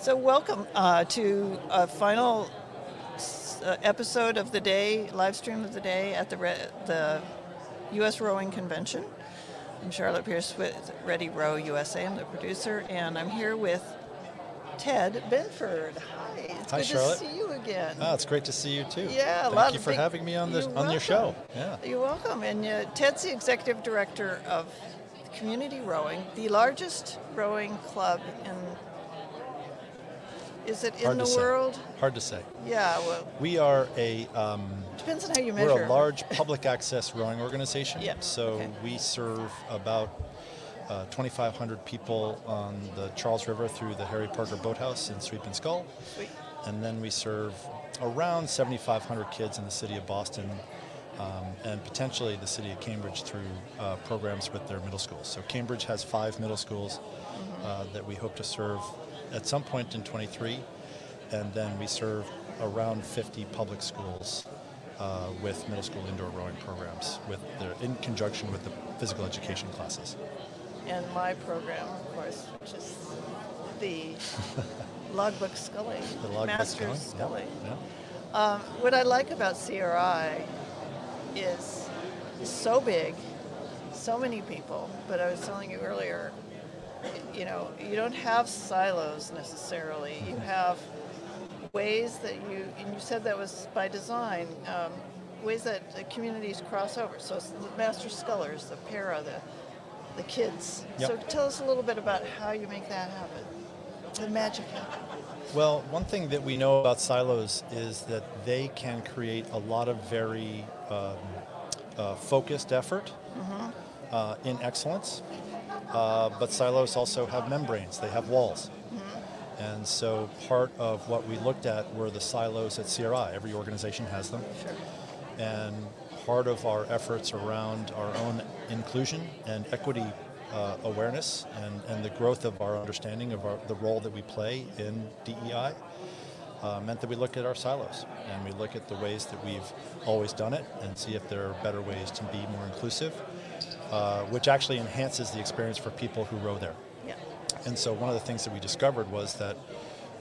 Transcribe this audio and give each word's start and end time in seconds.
So, 0.00 0.16
welcome 0.16 0.66
uh, 0.74 1.04
to 1.04 1.58
a 1.68 1.86
final 1.86 2.50
uh, 3.62 3.76
episode 3.82 4.38
of 4.38 4.50
the 4.50 4.60
day, 4.60 5.10
live 5.10 5.36
stream 5.36 5.62
of 5.62 5.74
the 5.74 5.80
day 5.80 6.14
at 6.14 6.30
the 6.30 6.38
Re- 6.38 6.56
the 6.86 7.20
U.S. 7.92 8.18
Rowing 8.20 8.50
Convention. 8.50 9.04
I'm 9.82 9.90
Charlotte 9.90 10.24
Pierce 10.24 10.56
with 10.56 10.92
Ready 11.04 11.28
Row 11.28 11.56
USA. 11.56 12.06
I'm 12.06 12.16
the 12.16 12.24
producer, 12.24 12.84
and 12.88 13.18
I'm 13.18 13.28
here 13.28 13.56
with 13.58 13.82
Ted 14.78 15.22
Benford. 15.30 15.98
Hi, 15.98 16.38
it's 16.38 16.70
Hi, 16.70 16.78
good 16.78 16.86
Charlotte. 16.86 17.18
to 17.18 17.24
see 17.26 17.36
you 17.36 17.48
again. 17.52 17.96
Ah, 18.00 18.14
it's 18.14 18.24
great 18.24 18.44
to 18.46 18.52
see 18.52 18.70
you 18.70 18.84
too. 18.84 19.06
Yeah, 19.10 19.50
Thank 19.50 19.74
you 19.74 19.80
for 19.80 19.90
big- 19.90 19.98
having 19.98 20.24
me 20.24 20.34
on 20.34 20.50
this 20.50 20.64
You're 20.66 20.78
on 20.78 20.90
your 20.90 21.00
show. 21.00 21.34
Yeah. 21.54 21.76
You're 21.84 22.00
welcome. 22.00 22.42
And 22.42 22.64
uh, 22.64 22.84
Ted's 22.94 23.22
the 23.24 23.32
executive 23.32 23.82
director 23.82 24.40
of 24.48 24.66
Community 25.36 25.80
Rowing, 25.80 26.24
the 26.36 26.48
largest 26.48 27.18
rowing 27.34 27.76
club 27.78 28.22
in. 28.46 28.54
Is 30.70 30.84
it 30.84 30.94
in 31.00 31.04
Hard 31.06 31.18
the 31.18 31.26
say. 31.26 31.36
world? 31.40 31.78
Hard 31.98 32.14
to 32.14 32.20
say. 32.20 32.40
Yeah. 32.64 32.96
Well, 33.00 33.26
We 33.40 33.58
are 33.58 33.88
a 33.96 34.26
um, 34.36 34.70
depends 34.96 35.24
on 35.24 35.34
how 35.34 35.40
you 35.40 35.52
measure. 35.52 35.74
we're 35.74 35.84
a 35.86 35.88
large 35.88 36.22
public 36.30 36.64
access 36.64 37.12
rowing 37.14 37.40
organization. 37.40 38.00
Yep, 38.00 38.22
So 38.22 38.46
okay. 38.52 38.68
we 38.84 38.96
serve 38.96 39.50
about 39.68 40.08
uh, 40.88 41.06
2,500 41.06 41.84
people 41.84 42.40
on 42.46 42.80
the 42.94 43.08
Charles 43.16 43.48
River 43.48 43.66
through 43.66 43.96
the 43.96 44.06
Harry 44.06 44.28
Parker 44.28 44.56
Boathouse 44.56 45.10
in 45.10 45.20
Sweep 45.20 45.44
and 45.44 45.54
Scull, 45.56 45.84
Sweet. 46.14 46.28
and 46.66 46.82
then 46.84 47.00
we 47.00 47.10
serve 47.10 47.52
around 48.00 48.48
7,500 48.48 49.24
kids 49.32 49.58
in 49.58 49.64
the 49.64 49.70
city 49.72 49.96
of 49.96 50.06
Boston. 50.06 50.48
Um, 51.18 51.44
and 51.64 51.84
potentially 51.84 52.36
the 52.40 52.46
city 52.46 52.70
of 52.70 52.80
Cambridge 52.80 53.24
through 53.24 53.50
uh, 53.78 53.96
programs 54.06 54.50
with 54.54 54.66
their 54.68 54.80
middle 54.80 54.98
schools. 54.98 55.26
So 55.28 55.42
Cambridge 55.48 55.84
has 55.84 56.02
five 56.02 56.40
middle 56.40 56.56
schools 56.56 56.98
uh, 57.62 57.84
that 57.92 58.06
we 58.06 58.14
hope 58.14 58.36
to 58.36 58.44
serve 58.44 58.80
at 59.32 59.46
some 59.46 59.62
point 59.62 59.94
in 59.94 60.02
23, 60.02 60.58
and 61.32 61.52
then 61.54 61.78
we 61.78 61.86
serve 61.86 62.26
around 62.60 63.04
50 63.04 63.44
public 63.52 63.82
schools 63.82 64.46
uh, 64.98 65.28
with 65.42 65.66
middle 65.68 65.82
school 65.82 66.04
indoor 66.08 66.28
rowing 66.30 66.56
programs, 66.56 67.18
with 67.28 67.40
their, 67.58 67.74
in 67.80 67.94
conjunction 67.96 68.50
with 68.52 68.62
the 68.64 68.70
physical 68.98 69.24
education 69.24 69.68
classes. 69.70 70.16
And 70.86 71.06
my 71.14 71.34
program, 71.34 71.86
of 71.88 72.14
course, 72.14 72.46
which 72.60 72.74
is 72.74 72.96
the 73.80 74.14
logbook 75.14 75.56
sculling, 75.56 76.02
The 76.22 76.28
logbook 76.28 76.46
master's 76.46 77.00
sculling, 77.00 77.46
sculling. 77.46 77.48
yeah, 77.64 77.76
Um, 78.34 78.60
what 78.80 78.92
I 78.94 79.02
like 79.02 79.30
about 79.30 79.56
CRI 79.56 80.44
is 81.36 81.88
so 82.42 82.80
big, 82.80 83.14
so 83.92 84.18
many 84.18 84.42
people. 84.42 84.90
But 85.08 85.20
I 85.20 85.30
was 85.30 85.40
telling 85.46 85.70
you 85.70 85.78
earlier, 85.78 86.32
you 87.34 87.44
know, 87.44 87.70
you 87.80 87.96
don't 87.96 88.14
have 88.14 88.48
silos 88.48 89.32
necessarily. 89.32 90.22
You 90.26 90.36
have 90.36 90.78
ways 91.72 92.18
that 92.18 92.34
you, 92.50 92.66
and 92.78 92.92
you 92.92 93.00
said 93.00 93.24
that 93.24 93.36
was 93.36 93.68
by 93.74 93.88
design, 93.88 94.48
um, 94.66 94.92
ways 95.42 95.62
that 95.62 95.94
the 95.94 96.04
communities 96.04 96.62
cross 96.68 96.98
over. 96.98 97.18
So 97.18 97.36
it's 97.36 97.50
the 97.50 97.68
master 97.76 98.08
scullers, 98.08 98.64
the 98.66 98.76
para, 98.76 99.22
the 99.22 99.40
the 100.16 100.22
kids. 100.24 100.84
Yep. 100.98 101.08
So 101.08 101.16
tell 101.28 101.46
us 101.46 101.60
a 101.60 101.64
little 101.64 101.82
bit 101.82 101.98
about 101.98 102.26
how 102.26 102.52
you 102.52 102.66
make 102.68 102.88
that 102.88 103.10
happen. 103.10 103.44
The 104.14 104.28
magic 104.28 104.66
happen. 104.66 105.00
Well, 105.54 105.82
one 105.90 106.04
thing 106.04 106.28
that 106.30 106.42
we 106.42 106.56
know 106.56 106.80
about 106.80 107.00
silos 107.00 107.62
is 107.72 108.02
that 108.02 108.24
they 108.44 108.68
can 108.74 109.02
create 109.02 109.46
a 109.52 109.58
lot 109.58 109.88
of 109.88 109.96
very 110.10 110.64
um, 110.88 111.16
uh, 111.96 112.14
focused 112.16 112.72
effort 112.72 113.12
uh, 114.10 114.34
in 114.44 114.60
excellence. 114.62 115.22
Uh, 115.92 116.30
but 116.38 116.52
silos 116.52 116.96
also 116.96 117.26
have 117.26 117.48
membranes, 117.48 117.98
they 117.98 118.08
have 118.08 118.28
walls. 118.28 118.70
And 119.58 119.86
so 119.86 120.30
part 120.48 120.72
of 120.78 121.06
what 121.08 121.26
we 121.28 121.36
looked 121.38 121.66
at 121.66 121.94
were 121.94 122.10
the 122.10 122.20
silos 122.20 122.78
at 122.78 122.86
CRI. 122.86 123.34
Every 123.34 123.52
organization 123.52 124.06
has 124.06 124.30
them. 124.30 124.42
Sure. 124.62 124.72
And 125.38 125.76
part 126.24 126.46
of 126.46 126.64
our 126.64 126.86
efforts 126.88 127.34
around 127.34 127.92
our 127.96 128.16
own 128.18 128.42
inclusion 128.70 129.28
and 129.46 129.66
equity 129.72 130.06
uh, 130.52 130.76
awareness 130.84 131.46
and, 131.56 131.82
and 131.88 132.04
the 132.04 132.10
growth 132.10 132.44
of 132.44 132.60
our 132.60 132.78
understanding 132.78 133.32
of 133.32 133.44
our, 133.44 133.58
the 133.68 133.74
role 133.76 134.00
that 134.00 134.12
we 134.12 134.22
play 134.22 134.64
in 134.78 135.08
DEI 135.24 135.72
uh, 136.62 136.80
meant 136.80 137.00
that 137.00 137.08
we 137.08 137.16
look 137.16 137.36
at 137.36 137.46
our 137.46 137.54
silos 137.54 138.04
and 138.30 138.44
we 138.44 138.50
look 138.52 138.76
at 138.76 138.88
the 138.88 138.96
ways 138.96 139.26
that 139.26 139.42
we've 139.44 139.72
always 140.06 140.32
done 140.32 140.52
it 140.52 140.64
and 140.82 140.96
see 140.96 141.14
if 141.14 141.28
there 141.28 141.46
are 141.46 141.54
better 141.62 141.80
ways 141.80 142.10
to 142.10 142.24
be 142.24 142.38
more 142.52 142.64
inclusive, 142.64 143.14
uh, 143.90 144.22
which 144.24 144.48
actually 144.48 144.78
enhances 144.78 145.30
the 145.30 145.40
experience 145.40 145.78
for 145.78 145.90
people 145.90 146.24
who 146.24 146.36
row 146.38 146.58
there. 146.58 146.74
Yeah. 147.06 147.14
And 147.66 147.78
so 147.78 147.92
one 147.92 148.08
of 148.08 148.14
the 148.14 148.20
things 148.20 148.44
that 148.44 148.52
we 148.54 148.60
discovered 148.60 149.10
was 149.10 149.34
that 149.34 149.56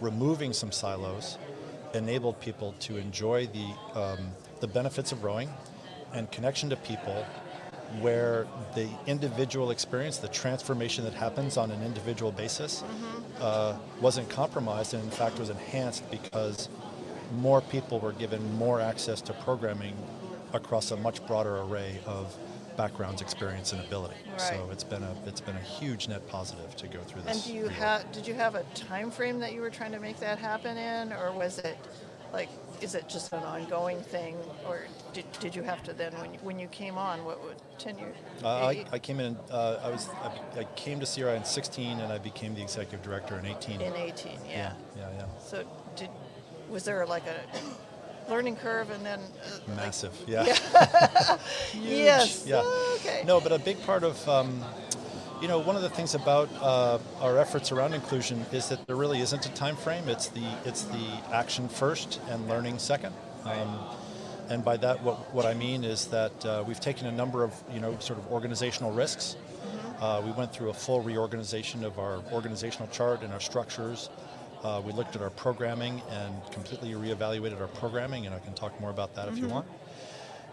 removing 0.02 0.54
some 0.54 0.72
silos 0.72 1.38
enabled 1.94 2.40
people 2.40 2.76
to 2.80 2.98
enjoy 2.98 3.48
the, 3.48 4.00
um, 4.00 4.32
the 4.60 4.68
benefits 4.68 5.12
of 5.12 5.24
rowing 5.24 5.50
and 6.14 6.32
connection 6.32 6.70
to 6.70 6.76
people 6.76 7.26
where 8.00 8.48
the 8.76 8.88
individual 9.08 9.72
experience, 9.72 10.18
the 10.18 10.28
transformation 10.28 11.04
that 11.04 11.14
happens 11.14 11.58
on 11.58 11.72
an 11.72 11.82
individual 11.84 12.32
basis, 12.32 12.84
uh, 13.40 13.76
wasn't 14.00 14.30
compromised 14.30 14.94
and 14.94 15.04
in 15.04 15.10
fact 15.10 15.40
was 15.40 15.50
enhanced 15.50 16.10
because 16.12 16.70
more 17.38 17.62
people 17.62 18.00
were 18.00 18.14
given 18.14 18.58
more 18.58 18.80
access 18.80 19.22
to 19.22 19.34
programming 19.34 19.96
across 20.54 20.92
a 20.92 20.98
much 20.98 21.26
broader 21.28 21.58
array 21.62 22.00
of 22.06 22.36
backgrounds, 22.80 23.22
experience, 23.22 23.74
and 23.74 23.82
ability. 23.82 24.16
So 24.38 24.70
it's 24.72 24.86
been 24.86 25.04
a 25.04 25.14
it's 25.26 25.42
been 25.42 25.58
a 25.58 25.68
huge 25.80 26.08
net 26.08 26.26
positive 26.30 26.78
to 26.78 26.88
go 26.88 27.02
through 27.02 27.24
this. 27.24 27.36
And 27.36 27.44
do 27.44 27.54
you 27.54 27.68
have? 27.68 28.10
Did 28.14 28.26
you 28.26 28.34
have 28.36 28.56
a 28.56 28.64
time 28.74 29.12
frame 29.12 29.38
that 29.40 29.52
you 29.54 29.60
were 29.60 29.70
trying 29.70 29.92
to 29.92 30.00
make 30.00 30.18
that 30.22 30.40
happen 30.40 30.78
in, 30.78 31.12
or 31.12 31.34
was 31.34 31.60
it 31.60 31.78
like? 32.32 32.48
Is 32.80 32.96
it 32.96 33.10
just 33.10 33.34
an 33.34 33.44
ongoing 33.44 34.00
thing, 34.00 34.38
or 34.66 34.80
did, 35.12 35.26
did 35.42 35.54
you 35.54 35.64
have 35.64 35.84
to 35.84 35.92
then 35.92 36.14
when 36.14 36.34
you, 36.34 36.40
when 36.42 36.58
you 36.58 36.70
came 36.70 36.98
on? 36.98 37.26
What 37.26 37.44
would 37.44 37.58
tenure? 37.78 38.14
Uh, 38.42 38.68
I, 38.68 38.86
I 38.94 39.00
came 39.00 39.20
in. 39.20 39.36
Uh, 39.52 39.82
I 39.84 39.90
was. 39.90 40.08
I, 40.24 40.62
I 40.62 40.64
came 40.78 41.02
to 41.02 41.06
CRI 41.06 41.36
in 41.36 41.44
16, 41.44 42.00
and 42.00 42.14
I 42.14 42.18
became 42.18 42.56
the 42.56 42.62
executive 42.62 43.04
director 43.04 43.38
in 43.38 43.46
18. 43.46 43.82
in 43.82 43.94
18, 43.94 44.32
yeah. 44.48 44.72
yeah, 44.96 45.10
yeah. 45.18 45.26
So 45.44 45.66
did 45.98 46.10
was 46.70 46.86
there 46.86 47.06
like 47.06 47.28
a 47.28 47.42
learning 48.30 48.56
curve 48.56 48.90
and 48.92 49.06
then 49.06 49.20
uh, 49.20 49.60
like- 49.68 49.76
Massive. 49.78 50.14
Yeah. 50.28 50.44
Huge. 51.72 51.84
yes. 51.84 52.46
Yeah. 52.46 52.62
Okay. 52.96 53.24
No, 53.26 53.40
but 53.42 53.52
a 53.52 53.60
big 53.60 53.82
part 53.84 54.04
of, 54.04 54.28
um, 54.30 54.64
you 55.42 55.48
know, 55.48 55.60
one 55.60 55.76
of 55.76 55.82
the 55.82 55.90
things 55.90 56.16
about 56.16 56.50
uh, 56.62 57.00
our 57.22 57.38
efforts 57.38 57.72
around 57.72 57.94
inclusion 57.94 58.46
is 58.52 58.70
that 58.70 58.86
there 58.88 58.96
really 58.96 59.22
isn't 59.22 59.46
a 59.46 59.50
time 59.54 59.76
frame. 59.76 60.08
It's 60.10 60.28
the 60.28 60.44
it's 60.66 60.84
the 60.84 61.08
action 61.32 61.70
first 61.70 62.20
and 62.30 62.48
learning 62.48 62.78
second. 62.80 63.14
Um, 63.46 63.80
and 64.50 64.66
by 64.66 64.78
that, 64.78 65.04
what, 65.04 65.32
what 65.34 65.46
I 65.46 65.54
mean 65.54 65.84
is 65.84 66.08
that 66.08 66.46
uh, 66.46 66.64
we've 66.68 66.80
taken 66.80 67.06
a 67.08 67.12
number 67.12 67.44
of, 67.44 67.54
you 67.72 67.80
know, 67.80 67.96
sort 68.00 68.18
of 68.20 68.32
organizational 68.32 68.92
risks. 68.92 69.36
Uh, 70.02 70.22
we 70.26 70.32
went 70.32 70.52
through 70.52 70.70
a 70.70 70.74
full 70.74 71.02
reorganization 71.02 71.84
of 71.84 72.00
our 72.00 72.22
organizational 72.34 72.88
chart 72.88 73.22
and 73.22 73.32
our 73.32 73.40
structures. 73.40 74.10
Uh, 74.64 74.82
we 74.86 74.92
looked 74.92 75.16
at 75.16 75.22
our 75.22 75.30
programming 75.30 76.02
and 76.10 76.34
completely 76.52 76.92
reevaluated 76.92 77.60
our 77.62 77.68
programming, 77.68 78.26
and 78.26 78.36
I 78.36 78.40
can 78.40 78.54
talk 78.54 78.80
more 78.82 78.90
about 78.90 79.16
that 79.16 79.28
if 79.30 79.38
you 79.38 79.48
want. 79.48 79.66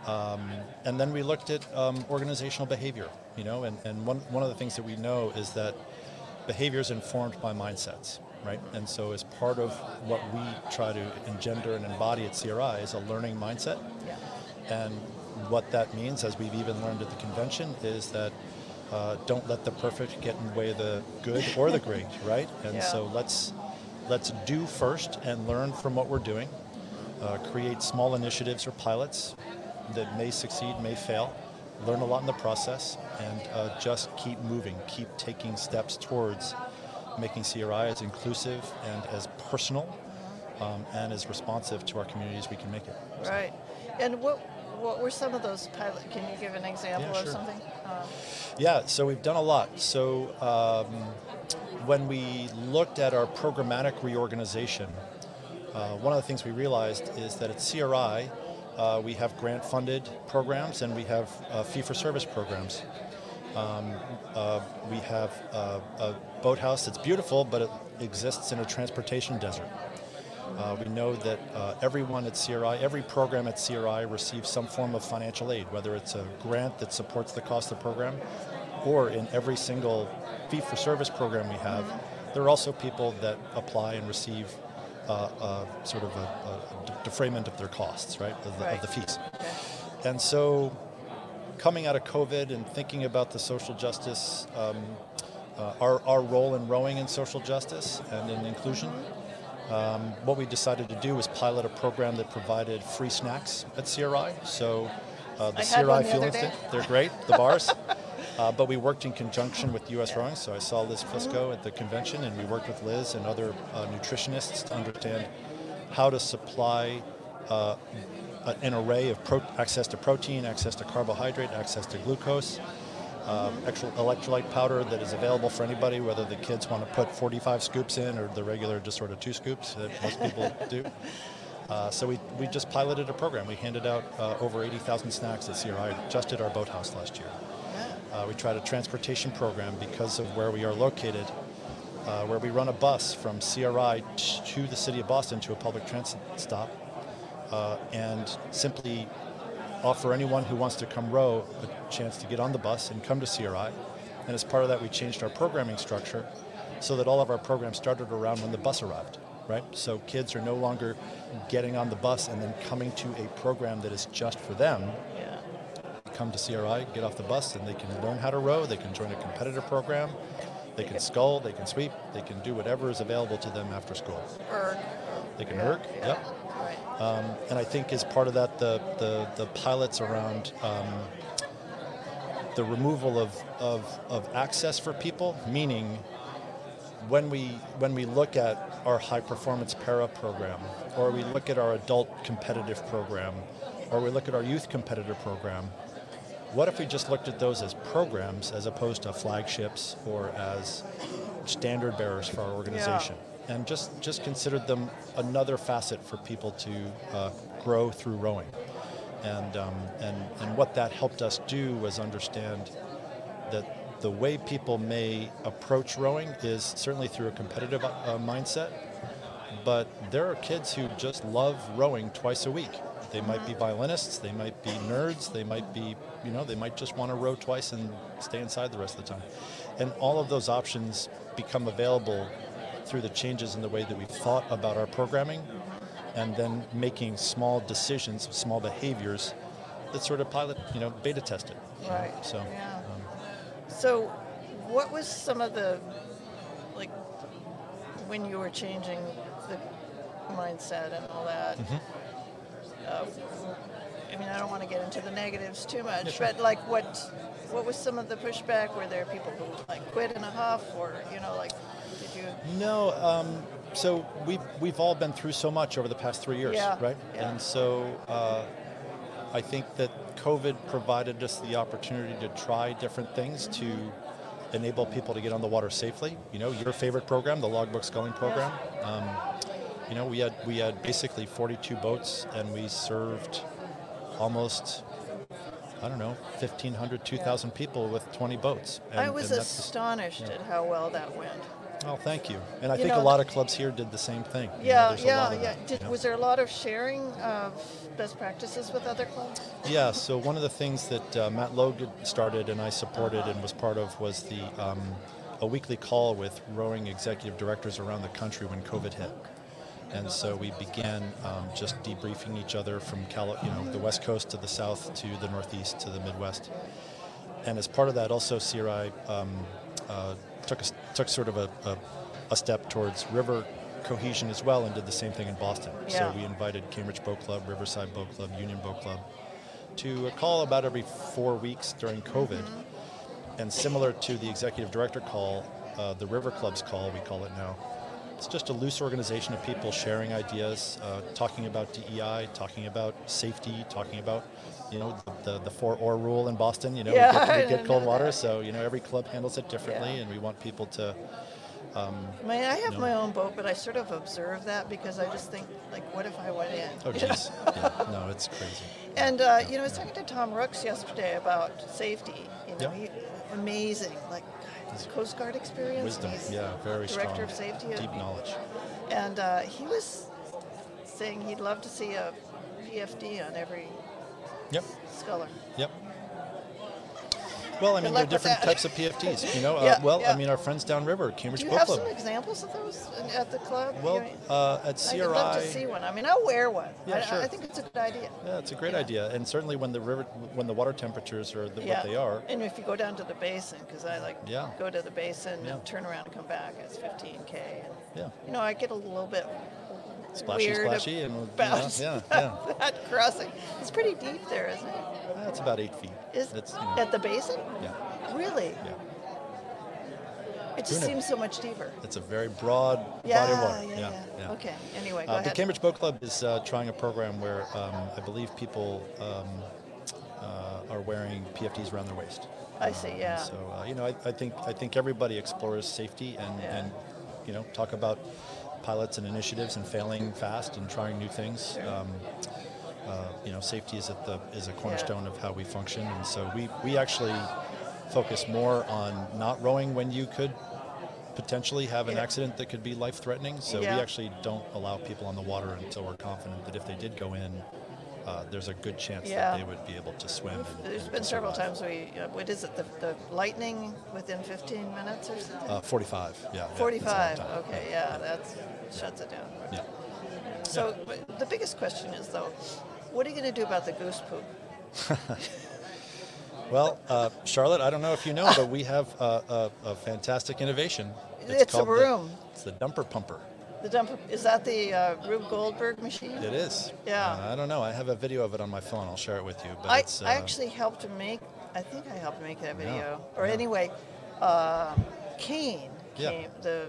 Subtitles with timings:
[0.07, 0.49] Um,
[0.85, 4.49] and then we looked at um, organizational behavior, you know, and, and one, one of
[4.49, 5.75] the things that we know is that
[6.47, 8.61] behavior is informed by mindsets, right?
[8.73, 9.73] And so as part of
[10.07, 10.41] what we
[10.71, 13.83] try to engender and embody at CRI is a learning mindset.
[14.07, 14.17] Yeah.
[14.69, 14.95] And
[15.51, 18.33] what that means, as we've even learned at the convention, is that
[18.93, 22.07] uh, don't let the perfect get in the way of the good or the great,
[22.25, 22.49] right?
[22.63, 22.81] And Yeah.
[22.83, 23.53] so let's
[24.09, 26.49] let's do first and learn from what we're doing.
[27.21, 29.35] Uh, create small initiatives or pilots
[29.95, 31.35] that may succeed, may fail.
[31.87, 34.77] Learn a lot in the process, and uh, just keep moving.
[34.87, 36.55] Keep taking steps towards
[37.19, 39.87] making CRI as inclusive and as personal
[40.61, 42.97] um, and as responsive to our community as we can make it.
[43.23, 43.53] So- Right.
[44.01, 44.39] And what
[44.81, 46.11] what were some of those pilot?
[46.11, 47.33] Can you give an example Yeah, of sure.
[47.33, 47.59] something?
[47.87, 48.07] Um,
[48.59, 49.81] Yeah, so we've done a lot.
[49.81, 51.15] So um,
[51.87, 54.89] when we looked at our programmatic reorganization,
[55.73, 58.29] uh, one of the things we realized is that at CRI,
[58.77, 62.83] uh, we have grant funded programs and we have uh, fee for service programs.
[63.55, 63.95] Um,
[64.35, 64.61] uh,
[64.91, 69.69] we have uh, a boathouse that's beautiful, but it exists in a transportation desert.
[70.59, 71.39] Uh, we know that
[71.83, 76.15] everyone at CRI, every program at CRI receives some form of financial aid, whether it's
[76.15, 78.15] a grant that supports the cost of the program,
[78.87, 80.09] or in every single
[80.49, 81.85] fee for service program we have,
[82.33, 84.55] there are also people that apply and receive
[85.09, 88.75] uh, uh, sort of a, a de- defrayment of their costs, right, of the, Right.
[88.75, 89.19] of the fees.
[89.35, 89.47] Okay.
[90.09, 90.77] And so,
[91.59, 94.77] coming out of COVID and thinking about the social justice, um,
[95.57, 98.91] uh, our, our role in rowing in social justice and in inclusion,
[99.71, 103.87] um, what we decided to do was pilot a program that provided free snacks at
[103.93, 104.33] CRI.
[104.45, 104.91] So,
[105.39, 107.71] uh, the I CRI one the Fuel they're great, the bars.
[108.39, 110.15] Uh, but we worked in conjunction with U.S.
[110.15, 113.25] Rowing, so I saw Liz Fusco at the convention, and we worked with Liz and
[113.25, 115.27] other uh, nutritionists to understand
[115.91, 117.03] how to supply
[117.49, 117.77] uh,
[118.63, 122.61] an array of pro- access to protein, access to carbohydrate, access to glucose,
[123.25, 127.11] uh, extra electrolyte powder that is available for anybody, whether the kids want to put
[127.15, 130.85] 45 scoops in or the regular just sort of two scoops that most people do.
[131.69, 133.47] Uh, so we, we just piloted a program.
[133.47, 137.27] We handed out uh, over 80,000 snacks at CRI just at our boathouse last year.
[138.17, 141.27] Uh, we tried a transportation program because of where we are located,
[142.07, 145.53] uh, where we run a bus from CRI t- to the city of Boston to
[145.53, 146.71] a public transit stop,
[147.51, 149.07] uh, and simply
[149.83, 153.05] offer anyone who wants to come row a chance to get on the bus and
[153.05, 153.71] come to CRI.
[154.25, 156.25] And as part of that, we changed our programming structure
[156.81, 159.65] so that all of our programs started around when the bus arrived, right?
[159.73, 160.97] So kids are no longer
[161.51, 164.91] getting on the bus and then coming to a program that is just for them.
[166.17, 168.65] Come to CRI, get off the bus, and they can learn how to row.
[168.67, 170.09] They can join a competitive program.
[170.77, 171.41] They can scull.
[171.41, 171.93] They can sweep.
[172.15, 174.23] They can do whatever is available to them after school.
[174.51, 174.79] Erg.
[175.37, 175.81] They can Yeah, erg.
[175.99, 176.07] yeah.
[176.07, 176.27] Yep.
[176.59, 177.01] Right.
[177.01, 180.89] Um, and I think as part of that, the the, the pilots around um,
[182.57, 185.99] the removal of, of of access for people, meaning
[187.09, 187.49] when we
[187.79, 190.61] when we look at our high performance para program,
[190.97, 193.35] or we look at our adult competitive program,
[193.91, 195.71] or we look at our youth competitive program,
[196.57, 200.83] what if we just looked at those as programs as opposed to flagships or as
[201.45, 203.15] standard bearers for our organization?
[203.49, 204.89] And just, just considered them
[205.19, 207.31] another facet for people to uh,
[207.63, 208.47] grow through rowing.
[209.23, 212.71] And, um, and, and what that helped us do was understand
[213.53, 218.71] that the way people may approach rowing is certainly through a competitive uh, mindset,
[219.63, 222.73] but there are kids who just love rowing twice a week.
[223.17, 226.77] They might be violinists, they might be nerds, they might be, you know, they might
[226.77, 227.89] just want to row twice and
[228.21, 229.23] stay inside the rest of the time.
[229.79, 232.29] And all of those options become available
[232.85, 235.43] through the changes in the way that we've thought about our programming
[236.15, 239.33] and then making small decisions, small behaviors
[239.95, 241.57] that sort of pilot, you know, beta test it.
[241.81, 241.95] you know?
[241.95, 242.23] Right.
[242.27, 242.77] So, Yeah.
[242.77, 243.03] um,
[243.69, 244.09] So,
[244.69, 245.81] what was some of the
[246.77, 246.91] like
[248.09, 248.99] when you were changing
[249.49, 249.57] the
[250.35, 251.57] mindset and all that?
[251.57, 251.77] Mm-hmm.
[252.87, 253.05] Uh,
[254.13, 256.97] I mean, I don't want to get into the negatives too much, but like, what
[257.51, 258.77] what was some of the pushback?
[258.77, 261.53] Were there people who like quit in a huff, or you know, like,
[262.01, 262.25] did you?
[262.59, 263.43] No, um,
[263.73, 266.97] so we've we've all been through so much over the past three years, Yeah, right?
[267.15, 267.31] yeah.
[267.31, 268.45] And so uh,
[269.33, 273.67] I think that COVID provided us the opportunity to try different things to
[274.53, 276.17] enable people to get on the water safely.
[276.33, 278.53] You know, your favorite program, the Logbook Sculling program.
[278.83, 279.09] Um,
[279.89, 283.43] you know, we had we had basically 42 boats, and we served
[284.19, 284.83] almost.
[285.83, 288.81] I don't know, 1,500, 2,000 people with 20 boats.
[288.91, 290.37] And, I was astonished yeah.
[290.37, 291.31] at how well that went.
[291.85, 292.41] Oh, thank you.
[292.63, 294.51] And I You think know, a lot of clubs here did the same thing.
[294.59, 295.39] You know, Yeah, yeah, yeah.
[295.43, 295.91] that, Did, you know.
[295.91, 297.53] Was there a lot of sharing of
[297.99, 299.41] best practices with other clubs?
[299.69, 303.41] Yeah, so one of the things that uh, Matt Logan started and I supported and
[303.43, 304.81] was part of was the um,
[305.43, 309.11] a weekly call with rowing executive directors around the country when COVID hit.
[309.93, 314.03] And so we began um, just debriefing each other from Cali- you know the west
[314.03, 316.51] coast to the south to the northeast to the midwest.
[317.47, 319.47] And as part of that, also CRI um,
[319.89, 320.17] uh,
[320.47, 320.65] took a,
[320.95, 321.79] took sort of a, a,
[322.33, 323.45] a step towards river
[323.85, 325.73] cohesion as well, and did the same thing in Boston.
[325.89, 326.11] Yeah.
[326.11, 329.01] So we invited Cambridge Boat Club, Riverside Boat Club, Union Boat Club
[329.77, 332.43] to a call about every four weeks during COVID.
[333.39, 335.45] And similar to the executive director call,
[335.77, 337.57] uh, the River Club's call, we call it now,
[338.17, 342.95] it's just a loose organization of people sharing ideas, uh, talking about DEI, talking about
[343.11, 344.25] safety, talking about,
[344.71, 346.77] you know, the, the, the four or rule in Boston.
[346.77, 349.37] You know, Yeah, we get, we get cold water, so you know every club handles
[349.39, 350.03] it differently, Yeah.
[350.03, 350.97] and we want people to
[351.77, 352.81] Um, I mean, I have No.
[352.81, 356.07] my own boat, but I sort of observe that because I just think, like, what
[356.07, 356.71] if I went in?
[356.87, 357.31] oh, geez.
[357.55, 358.65] yeah, no, it's crazy.
[358.97, 362.15] And uh, you know, I was talking to Tom Rooks yesterday about safety.
[362.49, 362.75] You know, Yeah.
[362.75, 362.89] he,
[363.35, 364.25] amazing, like
[364.71, 365.85] God, Coast Guard experience.
[365.85, 367.21] Wisdom, He's yeah, very director strong.
[367.21, 367.67] of safety.
[367.77, 368.33] Deep knowledge.
[368.91, 370.07] And uh, he was
[370.87, 372.15] saying he'd love to see a
[372.65, 373.69] PFD on every
[374.51, 375.29] Yep, sculler.
[375.59, 375.71] yep.
[377.61, 379.35] Well, I mean, there are different types of PFDs.
[379.35, 380.13] You know, uh, well, yeah.
[380.13, 381.81] I mean, our friends downriver, Cambridge Do you have Club.
[381.81, 383.75] some examples of those at the club?
[383.83, 385.83] Well, uh, at I'd love to see one.
[385.85, 386.69] I mean, I'll wear one.
[386.87, 387.23] Yeah, I, sure.
[387.23, 388.11] I think it's a good idea.
[388.27, 388.79] yeah, it's a great Yeah.
[388.81, 390.03] idea, and certainly when the river,
[390.35, 391.79] when the water temperatures are the, yeah.
[391.81, 394.51] what they are, And if you go down to the basin, because I like Yeah.
[394.59, 395.55] go to the basin Yeah.
[395.55, 397.63] and turn around and come back, it's 15k.
[397.65, 399.27] And, yeah, you know, I get a little bit
[400.15, 403.31] splashy, weird splashy, and know, yeah, yeah, that crossing.
[403.61, 404.85] It's pretty deep there, isn't it?
[405.17, 405.91] That's about eight feet.
[406.15, 407.41] Is It's, you know, at the basin?
[407.63, 407.73] yeah,
[408.17, 408.55] Really?
[408.65, 408.73] yeah.
[410.59, 411.71] It just seems so much deeper.
[411.83, 413.65] It's a very broad Yeah, body of water.
[413.79, 414.31] yeah, yeah, yeah.
[414.33, 414.55] Okay.
[414.79, 415.31] Anyway, Uh, the.
[415.31, 419.29] Cambridge Boat Club is uh, trying a program where um, I believe people um,
[420.23, 422.27] uh, are wearing PFDs around their waist.
[422.59, 422.93] I see.
[422.93, 423.17] Um, Yeah.
[423.17, 426.73] So uh, you know, I, I think I think everybody explores safety and, and
[427.27, 427.99] you know talk about
[428.63, 431.59] pilots and initiatives and failing fast and trying new things.
[431.69, 431.89] Um,
[432.87, 436.07] uh, you know, safety is at the is a cornerstone of how we function, and
[436.07, 437.15] so we we actually
[437.93, 440.33] focus more on not rowing when you could
[441.15, 442.03] potentially have an Yeah.
[442.03, 443.41] accident that could be life threatening.
[443.41, 443.77] So Yeah.
[443.77, 446.97] we actually don't allow people on the water until we're confident that if they did
[446.97, 447.43] go in,
[448.07, 449.31] uh, there's a good chance Yeah.
[449.31, 450.35] that they would be able to swim.
[450.41, 454.23] And, There's and been several times we, uh, what is it, the, the lightning within
[454.23, 455.51] 15 minutes or something?
[455.51, 456.29] Uh, 45, yeah.
[456.33, 457.17] yeah, that's a long 45.
[457.19, 457.27] time.
[457.39, 458.21] Okay, yeah, that
[458.71, 459.29] shuts it down.
[459.53, 459.63] Yeah.
[460.45, 460.75] So
[461.19, 462.31] the biggest question is though,
[462.97, 464.25] what are you going to do about the goose poop?
[466.51, 469.75] Well, uh, Charlotte, I don't know if you know, but we have a, a, a
[469.75, 470.91] fantastic innovation.
[471.27, 472.09] It's a room.
[472.09, 473.19] the- it's the dumper pumper.
[473.63, 476.13] The dump is that the uh, Rube Goldberg machine?
[476.13, 476.73] It is.
[476.87, 477.05] Yeah.
[477.05, 477.63] Uh, I don't know.
[477.63, 478.87] I have a video of it on my phone.
[478.87, 479.51] I'll share it with you.
[479.61, 481.19] But I, it's, uh, I actually helped to make.
[481.55, 483.01] I think I helped make that video.
[483.17, 483.73] Or anyway,
[484.21, 484.77] uh,
[485.19, 486.11] Kane Yeah.
[486.11, 486.69] came, the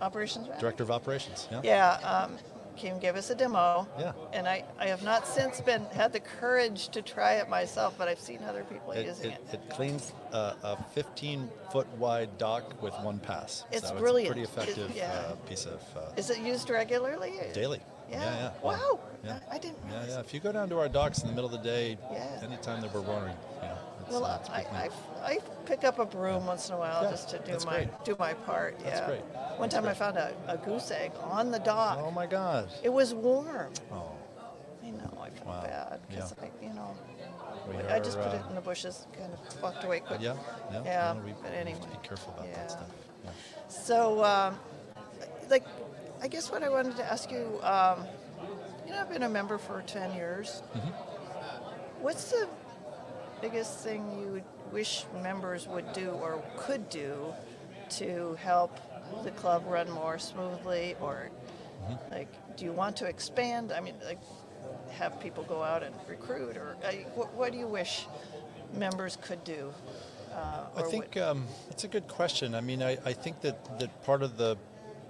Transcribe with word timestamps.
operations 0.00 0.46
director 0.60 0.84
of 0.84 0.92
operations. 0.92 1.48
Yeah. 1.50 1.62
Yeah, 1.64 1.90
um, 2.08 2.36
came 2.80 2.98
give 2.98 3.16
us 3.16 3.28
a 3.30 3.34
demo. 3.34 3.86
Yeah. 3.98 4.12
And 4.32 4.48
I, 4.48 4.64
I 4.78 4.86
have 4.86 5.02
not 5.02 5.26
since 5.26 5.60
been 5.60 5.84
had 5.92 6.12
the 6.12 6.20
courage 6.20 6.88
to 6.90 7.02
try 7.02 7.34
it 7.34 7.48
myself, 7.48 7.94
but 7.98 8.08
I've 8.08 8.18
seen 8.18 8.40
other 8.48 8.64
people 8.64 8.92
It, 8.92 9.06
using 9.06 9.32
it, 9.32 9.40
it. 9.52 9.54
it 9.54 9.70
cleans 9.70 10.12
uh, 10.32 10.54
a 10.62 10.82
15 10.94 11.48
foot 11.70 11.86
wide 11.98 12.36
dock 12.38 12.82
with 12.82 12.94
one 13.02 13.18
pass. 13.18 13.64
It's 13.70 13.88
so 13.88 13.98
brilliant. 13.98 14.36
It's 14.38 14.50
a 14.50 14.54
pretty 14.54 14.70
It- 14.72 14.78
effective 14.78 14.96
yeah. 14.96 15.10
uh, 15.30 15.34
piece 15.48 15.66
of 15.66 15.80
uh, 15.96 16.00
Is 16.16 16.30
it 16.30 16.38
used 16.38 16.70
regularly? 16.70 17.32
daily. 17.52 17.80
Yeah. 18.10 18.18
Yeah. 18.24 18.36
yeah. 18.36 18.50
Wow. 18.62 19.00
Yeah. 19.24 19.38
I, 19.50 19.56
I 19.56 19.58
didn't 19.58 19.76
Yeah, 19.90 20.04
yeah. 20.08 20.20
If 20.20 20.32
you 20.34 20.40
go 20.40 20.50
down 20.50 20.68
to 20.70 20.78
our 20.80 20.88
docks 20.88 21.20
in 21.22 21.28
the 21.28 21.34
middle 21.34 21.46
of 21.54 21.62
the 21.62 21.68
day, 21.68 21.98
Yeah. 22.10 22.40
anytime 22.42 22.80
that 22.80 22.92
we're 22.94 23.02
rowing, 23.02 23.34
you 23.62 23.68
know, 23.68 23.78
Well, 24.10 24.24
uh, 24.24 24.38
I, 24.50 24.60
I. 24.72 24.88
I 25.22 25.38
pick 25.66 25.84
up 25.84 25.98
a 25.98 26.06
broom 26.06 26.46
once 26.46 26.68
in 26.68 26.74
a 26.74 26.78
while 26.78 27.02
Yeah, 27.02 27.10
just 27.10 27.28
to 27.30 27.38
do 27.40 27.64
my 27.66 27.84
great. 27.84 28.04
do 28.04 28.16
my 28.18 28.34
part. 28.34 28.78
That's 28.80 29.00
yeah. 29.00 29.06
great. 29.06 29.20
One 29.20 29.68
That's 29.68 29.74
time 29.74 29.86
I 29.86 29.94
found 29.94 30.16
a, 30.16 30.34
a 30.48 30.56
goose 30.56 30.90
egg 30.90 31.12
on 31.22 31.50
the 31.50 31.58
dock. 31.58 31.98
Oh 32.00 32.10
my 32.10 32.26
gosh. 32.26 32.70
It 32.82 32.88
was 32.88 33.14
warm. 33.14 33.72
Oh, 33.92 34.12
I 34.82 34.90
know. 34.90 35.18
I 35.20 35.28
felt 35.30 35.46
Wow. 35.46 35.62
bad 35.62 36.00
because 36.08 36.34
Yeah. 36.38 36.44
I, 36.48 36.64
you 36.64 36.72
know, 36.72 36.96
we 37.68 37.76
I 37.88 38.00
just 38.00 38.18
are, 38.18 38.22
put 38.22 38.32
it 38.34 38.42
uh, 38.44 38.48
in 38.48 38.54
the 38.54 38.60
bushes, 38.62 39.06
kind 39.18 39.32
of 39.32 39.62
walked 39.62 39.84
away 39.84 40.00
quick. 40.00 40.20
Yeah, 40.20 40.36
yeah. 40.72 40.82
Yeah, 40.84 41.12
no, 41.16 41.20
we, 41.24 41.32
but 41.42 41.52
anyway. 41.52 41.78
to 41.80 41.88
be 41.88 41.96
careful 42.08 42.32
about 42.34 42.48
Yeah. 42.48 42.56
that 42.56 42.70
stuff. 42.70 42.88
Yeah. 43.24 43.30
So, 43.68 44.24
um, 44.24 44.58
like, 45.50 45.64
I 46.22 46.28
guess 46.28 46.50
what 46.50 46.62
I 46.62 46.68
wanted 46.70 46.96
to 46.96 47.04
ask 47.04 47.30
you, 47.30 47.60
um, 47.62 48.06
you 48.86 48.92
know, 48.92 49.00
I've 49.00 49.10
been 49.10 49.22
a 49.22 49.28
member 49.28 49.58
for 49.58 49.82
10 49.86 50.14
years. 50.14 50.62
Mm-hmm. 50.74 52.02
What's 52.02 52.30
the 52.30 52.48
biggest 53.40 53.78
thing 53.80 54.02
you 54.20 54.42
wish 54.72 55.04
members 55.22 55.66
would 55.68 55.92
do 55.92 56.10
or 56.10 56.42
could 56.56 56.88
do 56.88 57.32
to 57.90 58.36
help 58.40 58.78
the 59.24 59.30
club 59.32 59.64
run 59.66 59.90
more 59.90 60.18
smoothly? 60.18 60.96
Or, 61.00 61.30
Mm-hmm. 61.80 62.12
like, 62.12 62.56
do 62.58 62.66
you 62.66 62.72
want 62.72 62.94
to 62.96 63.06
expand? 63.06 63.72
I 63.72 63.80
mean, 63.80 63.94
like, 64.04 64.18
have 64.90 65.18
people 65.18 65.44
go 65.44 65.62
out 65.62 65.82
and 65.82 65.94
recruit? 66.06 66.58
Or 66.58 66.76
uh, 66.84 66.92
what, 67.14 67.32
what 67.32 67.52
do 67.52 67.58
you 67.58 67.66
wish 67.66 68.06
members 68.74 69.16
could 69.22 69.42
do? 69.44 69.72
Uh, 70.34 70.66
I 70.76 70.82
think 70.82 71.14
what- 71.14 71.24
um, 71.24 71.46
it's 71.70 71.84
a 71.84 71.88
good 71.88 72.06
question. 72.06 72.54
I 72.54 72.60
mean, 72.60 72.82
I, 72.82 72.98
I 73.06 73.14
think 73.14 73.40
that, 73.40 73.78
that 73.80 74.02
part 74.04 74.22
of 74.22 74.36
the 74.36 74.58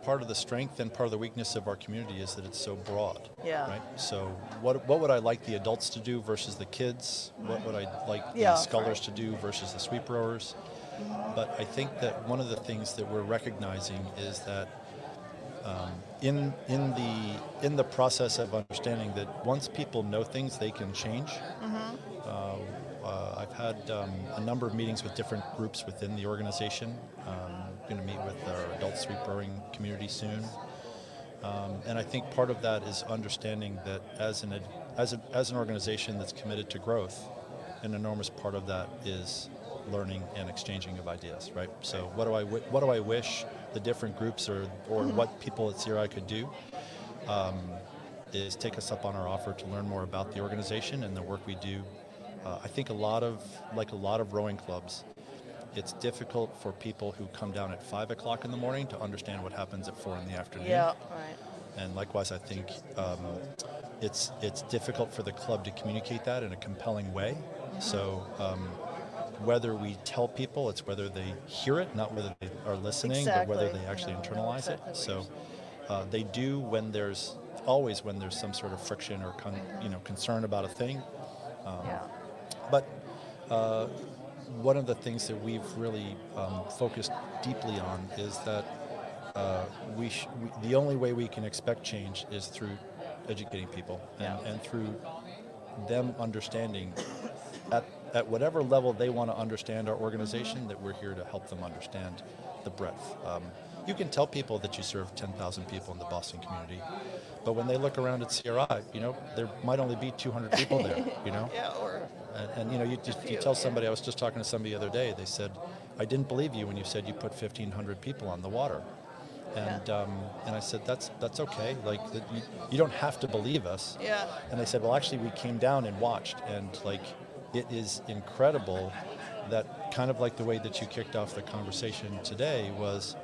part 0.03 0.23
of 0.23 0.29
the 0.29 0.35
strength 0.35 0.81
and 0.81 0.93
part 0.93 1.07
of 1.07 1.11
the 1.11 1.19
weakness 1.19 1.57
of 1.57 1.69
our 1.69 1.77
community 1.77 2.21
is 2.21 2.35
that 2.35 2.45
it's 2.45 2.59
so 2.59 2.77
broad. 2.77 3.29
Yeah. 3.45 3.69
Right. 3.69 4.01
So 4.01 4.27
what 4.61 4.87
what 4.87 5.01
would 5.01 5.11
I 5.11 5.19
like 5.19 5.45
the 5.47 5.55
adults 5.57 5.91
to 5.91 6.01
do 6.01 6.21
versus 6.21 6.57
the 6.57 6.67
kids? 6.67 7.33
What 7.39 7.65
would 7.67 7.75
I 7.75 7.87
like 8.07 8.25
Yeah, 8.35 8.53
the 8.53 8.57
scullers 8.57 8.87
right. 9.01 9.03
to 9.03 9.11
do 9.11 9.37
versus 9.37 9.73
the 9.73 9.79
sweep 9.81 10.09
rowers? 10.09 10.55
But 11.35 11.55
I 11.59 11.65
think 11.65 12.01
that 12.01 12.29
one 12.29 12.41
of 12.41 12.49
the 12.51 12.57
things 12.57 12.95
that 12.95 13.11
we're 13.11 13.23
recognizing 13.23 14.05
is 14.19 14.41
that 14.41 14.69
um, 15.65 15.91
in 16.23 16.53
in 16.69 16.91
the 16.91 17.67
in 17.67 17.77
the 17.77 17.85
process 17.85 18.39
of 18.39 18.55
understanding 18.55 19.13
that 19.15 19.45
once 19.47 19.69
people 19.69 20.03
know 20.03 20.23
things, 20.25 20.59
they 20.59 20.71
can 20.71 20.93
change. 20.93 21.31
Uh, 22.27 22.57
uh, 23.05 23.35
I've 23.39 23.53
had 23.53 23.91
um, 23.91 24.11
a 24.37 24.41
number 24.41 24.67
of 24.67 24.75
meetings 24.75 25.03
with 25.03 25.15
different 25.15 25.45
groups 25.57 25.87
within 25.87 26.17
the 26.17 26.27
organization. 26.27 26.95
Um, 27.27 27.60
going 27.91 28.01
to 28.01 28.07
meet 28.07 28.25
with 28.25 28.49
our 28.49 28.65
adult 28.77 28.97
sweep 28.97 29.19
rowing 29.27 29.61
community 29.73 30.09
soon. 30.09 30.43
Um, 31.43 31.81
and 31.87 31.99
I 31.99 32.03
think 32.03 32.31
part 32.31 32.51
of 32.51 32.63
that 32.63 32.83
is 32.85 33.03
understanding 33.05 33.79
that 33.85 34.01
as 34.19 34.43
an, 34.43 34.59
as, 34.97 35.13
a, 35.13 35.21
as 35.33 35.51
an 35.51 35.57
organization 35.57 36.19
that's 36.19 36.33
committed 36.33 36.71
to 36.71 36.79
growth, 36.79 37.29
an 37.83 37.95
enormous 37.95 38.31
part 38.31 38.55
of 38.55 38.67
that 38.69 38.89
is 39.05 39.51
learning 39.91 40.23
and 40.37 40.49
exchanging 40.49 40.99
of 40.99 41.09
ideas, 41.09 41.51
right? 41.55 41.71
So 41.81 42.11
what 42.15 42.27
do 42.27 42.35
I, 42.35 42.45
what 42.45 42.81
do 42.81 42.91
I 42.91 43.01
wish 43.01 43.45
the 43.73 43.81
different 43.81 44.19
groups 44.19 44.49
or, 44.49 44.67
or 44.89 45.05
what 45.05 45.41
people 45.41 45.71
at 45.71 45.77
CRI 45.77 46.09
could 46.09 46.27
do? 46.27 46.49
um, 47.29 47.59
is 48.33 48.55
take 48.57 48.79
us 48.79 48.93
up 48.93 49.05
on 49.05 49.17
our 49.17 49.27
offer 49.27 49.53
to 49.53 49.67
learn 49.67 49.89
more 49.89 50.03
about 50.03 50.33
the 50.33 50.41
organization 50.41 51.05
and 51.05 51.17
the 51.17 51.23
work 51.23 51.45
we 51.47 51.57
do. 51.57 51.83
Uh, 52.45 52.59
I 52.63 52.69
think 52.69 52.91
a 52.91 52.95
lot 52.95 53.23
of, 53.23 53.43
like 53.75 53.93
a 53.93 53.97
lot 53.97 54.21
of 54.21 54.33
rowing 54.33 54.57
clubs, 54.57 55.05
it's 55.77 55.93
difficult 55.95 56.57
for 56.63 56.73
people 56.73 57.13
who 57.13 57.27
come 57.27 57.53
down 57.53 57.73
at 57.73 57.83
five 57.83 58.11
o'clock 58.11 58.45
in 58.45 58.51
the 58.51 58.57
morning 58.57 58.87
to 58.89 59.01
understand 59.01 59.43
what 59.43 59.53
happens 59.53 59.89
at 59.89 59.97
four 60.03 60.17
in 60.19 60.27
the 60.27 60.35
afternoon. 60.39 60.69
yeah, 60.69 60.87
right. 61.11 61.37
And 61.77 61.95
likewise, 61.95 62.33
I 62.33 62.39
think 62.39 62.67
um, 62.97 63.19
it's 64.03 64.33
it's 64.43 64.63
difficult 64.63 65.13
for 65.15 65.23
the 65.23 65.33
club 65.33 65.65
to 65.65 65.71
communicate 65.73 66.25
that 66.25 66.43
in 66.43 66.53
a 66.53 66.57
compelling 66.57 67.13
way. 67.13 67.37
So 67.79 68.27
um, 68.39 68.69
whether 69.45 69.75
we 69.75 69.97
tell 70.05 70.29
people, 70.29 70.69
it's 70.69 70.87
whether 70.87 71.09
they 71.09 71.33
hear 71.47 71.79
it, 71.81 71.95
not 71.95 72.13
whether 72.13 72.35
they 72.41 72.51
are 72.67 72.77
listening, 72.77 73.25
but 73.25 73.47
whether 73.47 73.69
they 73.73 73.85
actually 73.87 74.15
No, 74.15 74.21
internalize 74.21 74.59
exactly 74.59 74.91
it. 74.93 74.97
So 74.97 75.27
uh, 75.89 76.05
they 76.11 76.25
do 76.25 76.59
when 76.59 76.91
there's 76.93 77.37
always 77.67 78.05
when 78.05 78.19
there's 78.19 78.39
some 78.39 78.53
sort 78.53 78.73
of 78.73 78.83
friction 78.83 79.23
or 79.23 79.33
con, 79.33 79.55
you 79.83 79.89
know 79.89 80.01
concern 80.01 80.45
about 80.45 80.65
a 80.65 80.69
thing. 80.69 81.01
yeah. 81.65 82.03
But 82.71 82.89
uh, 83.51 83.87
one 84.57 84.77
of 84.77 84.87
the 84.87 84.95
things 84.95 85.27
that 85.29 85.43
we've 85.43 85.65
really 85.77 86.17
um, 86.37 86.63
focused 86.79 87.13
deeply 87.43 87.79
on 87.79 88.09
is 88.19 88.39
that 88.41 88.65
uh, 89.37 89.65
we, 89.97 90.09
sh- 90.09 90.27
we 90.43 90.69
the 90.69 90.75
only 90.75 90.97
way 90.97 91.13
we 91.13 91.29
can 91.29 91.45
expect 91.45 91.83
change 91.85 92.27
is 92.31 92.47
through 92.49 92.77
educating 93.29 93.69
people 93.69 94.01
and, 94.19 94.39
Yeah. 94.43 94.51
and 94.51 94.63
through 94.63 94.95
them 95.89 96.15
understanding 96.19 96.93
at, 97.71 97.85
at 98.13 98.27
whatever 98.29 98.63
level 98.63 98.93
they 98.93 99.09
want 99.09 99.31
to 99.31 99.37
understand 99.37 99.89
our 99.89 99.95
organization 99.97 100.67
that 100.69 100.81
we're 100.83 100.95
here 100.95 101.15
to 101.15 101.25
help 101.25 101.49
them 101.49 101.63
understand 101.63 102.23
the 102.65 102.71
breadth. 102.71 103.17
Um, 103.25 103.45
you 103.87 103.95
can 103.95 104.09
tell 104.11 104.27
people 104.27 104.59
that 104.59 104.77
you 104.77 104.83
serve 104.83 105.15
10,000 105.15 105.67
people 105.69 105.93
in 105.95 105.99
the 105.99 106.05
Boston 106.07 106.41
community, 106.41 106.81
but 107.45 107.55
when 107.55 107.67
they 107.67 107.77
look 107.79 107.97
around 107.99 108.21
at 108.23 108.29
CRI, 108.43 108.83
you 108.93 109.01
know, 109.01 109.17
there 109.37 109.49
might 109.65 109.79
only 109.79 109.97
be 109.97 110.11
200 110.19 110.53
people 110.53 110.83
there, 110.83 111.03
you 111.25 111.31
know? 111.31 111.49
Yeah, 111.55 111.73
And, 112.41 112.51
and 112.63 112.73
you 112.73 112.79
know, 112.79 112.85
you, 112.85 112.97
just, 113.03 113.29
you 113.31 113.37
tell 113.39 113.55
somebody, 113.55 113.87
I 113.87 113.91
was 113.91 114.01
just 114.01 114.19
talking 114.19 114.39
to 114.39 114.45
somebody 114.45 114.71
the 114.71 114.77
other 114.77 114.91
day, 114.91 115.15
they 115.17 115.25
said, 115.25 115.51
I 115.99 116.05
didn't 116.05 116.29
believe 116.29 116.55
you 116.55 116.67
when 116.67 116.77
you 116.77 116.85
said 116.85 117.07
you 117.07 117.13
put 117.15 117.33
1,500 117.33 118.01
people 118.01 118.29
on 118.29 118.41
the 118.43 118.49
water. 118.49 118.83
And, 119.57 119.83
Yeah. 119.89 120.03
um, 120.03 120.13
and 120.47 120.55
I 120.55 120.61
said, 120.61 120.87
that's, 120.87 121.11
that's 121.21 121.41
okay. 121.41 121.77
Like, 121.85 122.01
that 122.13 122.23
you, 122.35 122.41
you 122.71 122.79
don't 122.79 122.93
have 122.93 123.19
to 123.21 123.29
believe 123.29 123.67
us. 123.67 123.99
yeah, 124.01 124.27
And 124.51 124.61
they 124.61 124.65
said, 124.65 124.81
well, 124.83 124.95
actually, 124.95 125.19
we 125.19 125.31
came 125.31 125.59
down 125.59 125.87
and 125.87 125.99
watched, 126.01 126.37
and 126.47 126.69
like, 126.85 127.03
it 127.53 127.67
is 127.71 128.01
incredible 128.07 128.93
that 129.51 129.93
kind 129.93 130.09
of 130.11 130.21
like 130.21 130.37
the 130.37 130.45
way 130.45 130.59
that 130.59 130.81
you 130.81 130.87
kicked 130.87 131.17
off 131.17 131.35
the 131.35 131.43
conversation 131.43 132.17
today 132.23 132.71
was 132.79 133.17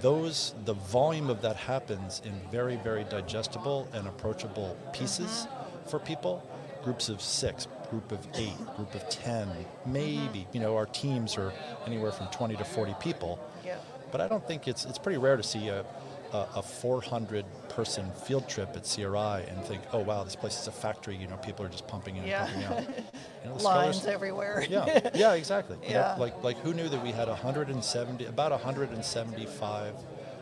those 0.00 0.54
the 0.64 0.74
volume 0.74 1.30
of 1.30 1.42
that 1.42 1.56
happens 1.56 2.22
in 2.24 2.32
very 2.50 2.76
very 2.76 3.04
digestible 3.04 3.88
and 3.92 4.06
approachable 4.06 4.76
pieces 4.92 5.46
for 5.86 5.98
people 5.98 6.42
groups 6.84 7.08
of 7.08 7.20
six 7.20 7.66
group 7.90 8.12
of 8.12 8.26
eight 8.34 8.56
group 8.76 8.94
of 8.94 9.08
ten 9.08 9.48
maybe 9.84 10.46
you 10.52 10.60
know 10.60 10.76
our 10.76 10.86
teams 10.86 11.36
are 11.36 11.52
anywhere 11.86 12.12
from 12.12 12.26
20 12.28 12.54
to 12.56 12.64
40 12.64 12.94
people 13.00 13.38
yeah, 13.64 13.76
but 14.12 14.20
I 14.20 14.28
don't 14.28 14.46
think 14.46 14.66
it's 14.68 14.84
it's 14.84 14.98
pretty 14.98 15.18
rare 15.18 15.36
to 15.36 15.42
see 15.42 15.68
a, 15.68 15.84
a, 16.32 16.46
a 16.56 16.62
400 16.62 17.44
person 17.68 18.10
field 18.24 18.48
trip 18.48 18.70
at 18.74 18.84
CRI 18.84 19.44
and 19.48 19.62
think, 19.64 19.82
oh 19.92 19.98
wow, 20.00 20.24
this 20.24 20.34
place 20.34 20.58
is 20.60 20.66
a 20.66 20.72
factory. 20.72 21.14
You 21.16 21.26
know, 21.28 21.36
people 21.36 21.64
are 21.66 21.68
just 21.68 21.86
pumping 21.86 22.16
in 22.16 22.24
Yeah. 22.24 22.46
and 22.46 22.64
pumping 22.64 22.86
out. 22.88 23.04
You 23.44 23.48
know, 23.50 23.56
lines 23.56 23.96
scullers- 23.98 24.06
everywhere. 24.06 24.64
yeah, 24.70 25.10
yeah, 25.14 25.34
exactly. 25.34 25.76
You 25.82 25.94
know, 25.94 26.00
Yeah. 26.00 26.14
like 26.18 26.42
like 26.42 26.58
who 26.60 26.72
knew 26.74 26.88
that 26.88 27.02
we 27.02 27.10
had 27.12 27.28
170 27.28 28.24
about 28.26 28.50
175 28.52 29.94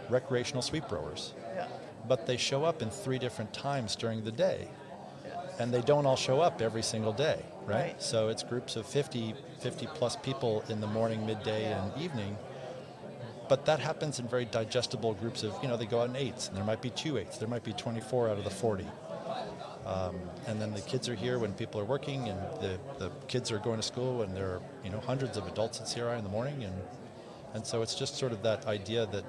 recreational 0.08 0.62
sweep 0.62 0.90
rowers, 0.90 1.34
yeah, 1.54 1.66
but 2.06 2.26
they 2.26 2.36
show 2.36 2.64
up 2.64 2.82
in 2.82 2.90
three 2.90 3.18
different 3.18 3.52
times 3.52 3.96
during 3.96 4.24
the 4.24 4.32
day 4.32 4.60
yeah. 4.62 4.77
And 5.58 5.72
they 5.72 5.80
don't 5.82 6.06
all 6.06 6.16
show 6.16 6.40
up 6.40 6.62
every 6.62 6.82
single 6.82 7.12
day, 7.12 7.44
right? 7.66 7.76
Right. 7.76 8.02
So 8.02 8.28
it's 8.28 8.42
groups 8.42 8.76
of 8.76 8.86
50, 8.86 9.34
50 9.60 9.86
plus 9.94 10.16
people 10.16 10.64
in 10.68 10.80
the 10.80 10.86
morning, 10.86 11.26
midday, 11.26 11.72
and 11.72 11.92
evening. 12.00 12.36
But 13.48 13.64
that 13.64 13.80
happens 13.80 14.18
in 14.18 14.28
very 14.28 14.44
digestible 14.44 15.14
groups 15.14 15.42
of, 15.42 15.54
you 15.62 15.68
know, 15.68 15.76
they 15.76 15.86
go 15.86 16.02
out 16.02 16.10
in 16.10 16.16
eights, 16.16 16.48
and 16.48 16.56
there 16.56 16.64
might 16.64 16.82
be 16.82 16.90
two 16.90 17.16
eights, 17.16 17.38
there 17.38 17.48
might 17.48 17.64
be 17.64 17.72
24 17.72 18.28
out 18.30 18.38
of 18.38 18.44
the 18.44 18.50
40. 18.50 18.84
Um, 19.86 20.16
and 20.46 20.60
then 20.60 20.74
the 20.74 20.82
kids 20.82 21.08
are 21.08 21.14
here 21.14 21.38
when 21.38 21.54
people 21.54 21.80
are 21.80 21.84
working, 21.84 22.28
and 22.28 22.38
the, 22.60 22.78
the 22.98 23.10
kids 23.26 23.50
are 23.50 23.58
going 23.58 23.78
to 23.78 23.82
school, 23.82 24.22
and 24.22 24.36
there 24.36 24.46
are, 24.46 24.60
you 24.84 24.90
know, 24.90 25.00
hundreds 25.00 25.38
of 25.38 25.46
adults 25.46 25.80
at 25.80 25.90
CRI 25.90 26.18
in 26.18 26.24
the 26.24 26.30
morning. 26.30 26.62
And, 26.62 26.74
and 27.54 27.66
so 27.66 27.80
it's 27.80 27.94
just 27.94 28.16
sort 28.16 28.32
of 28.32 28.42
that 28.42 28.66
idea 28.66 29.06
that 29.06 29.24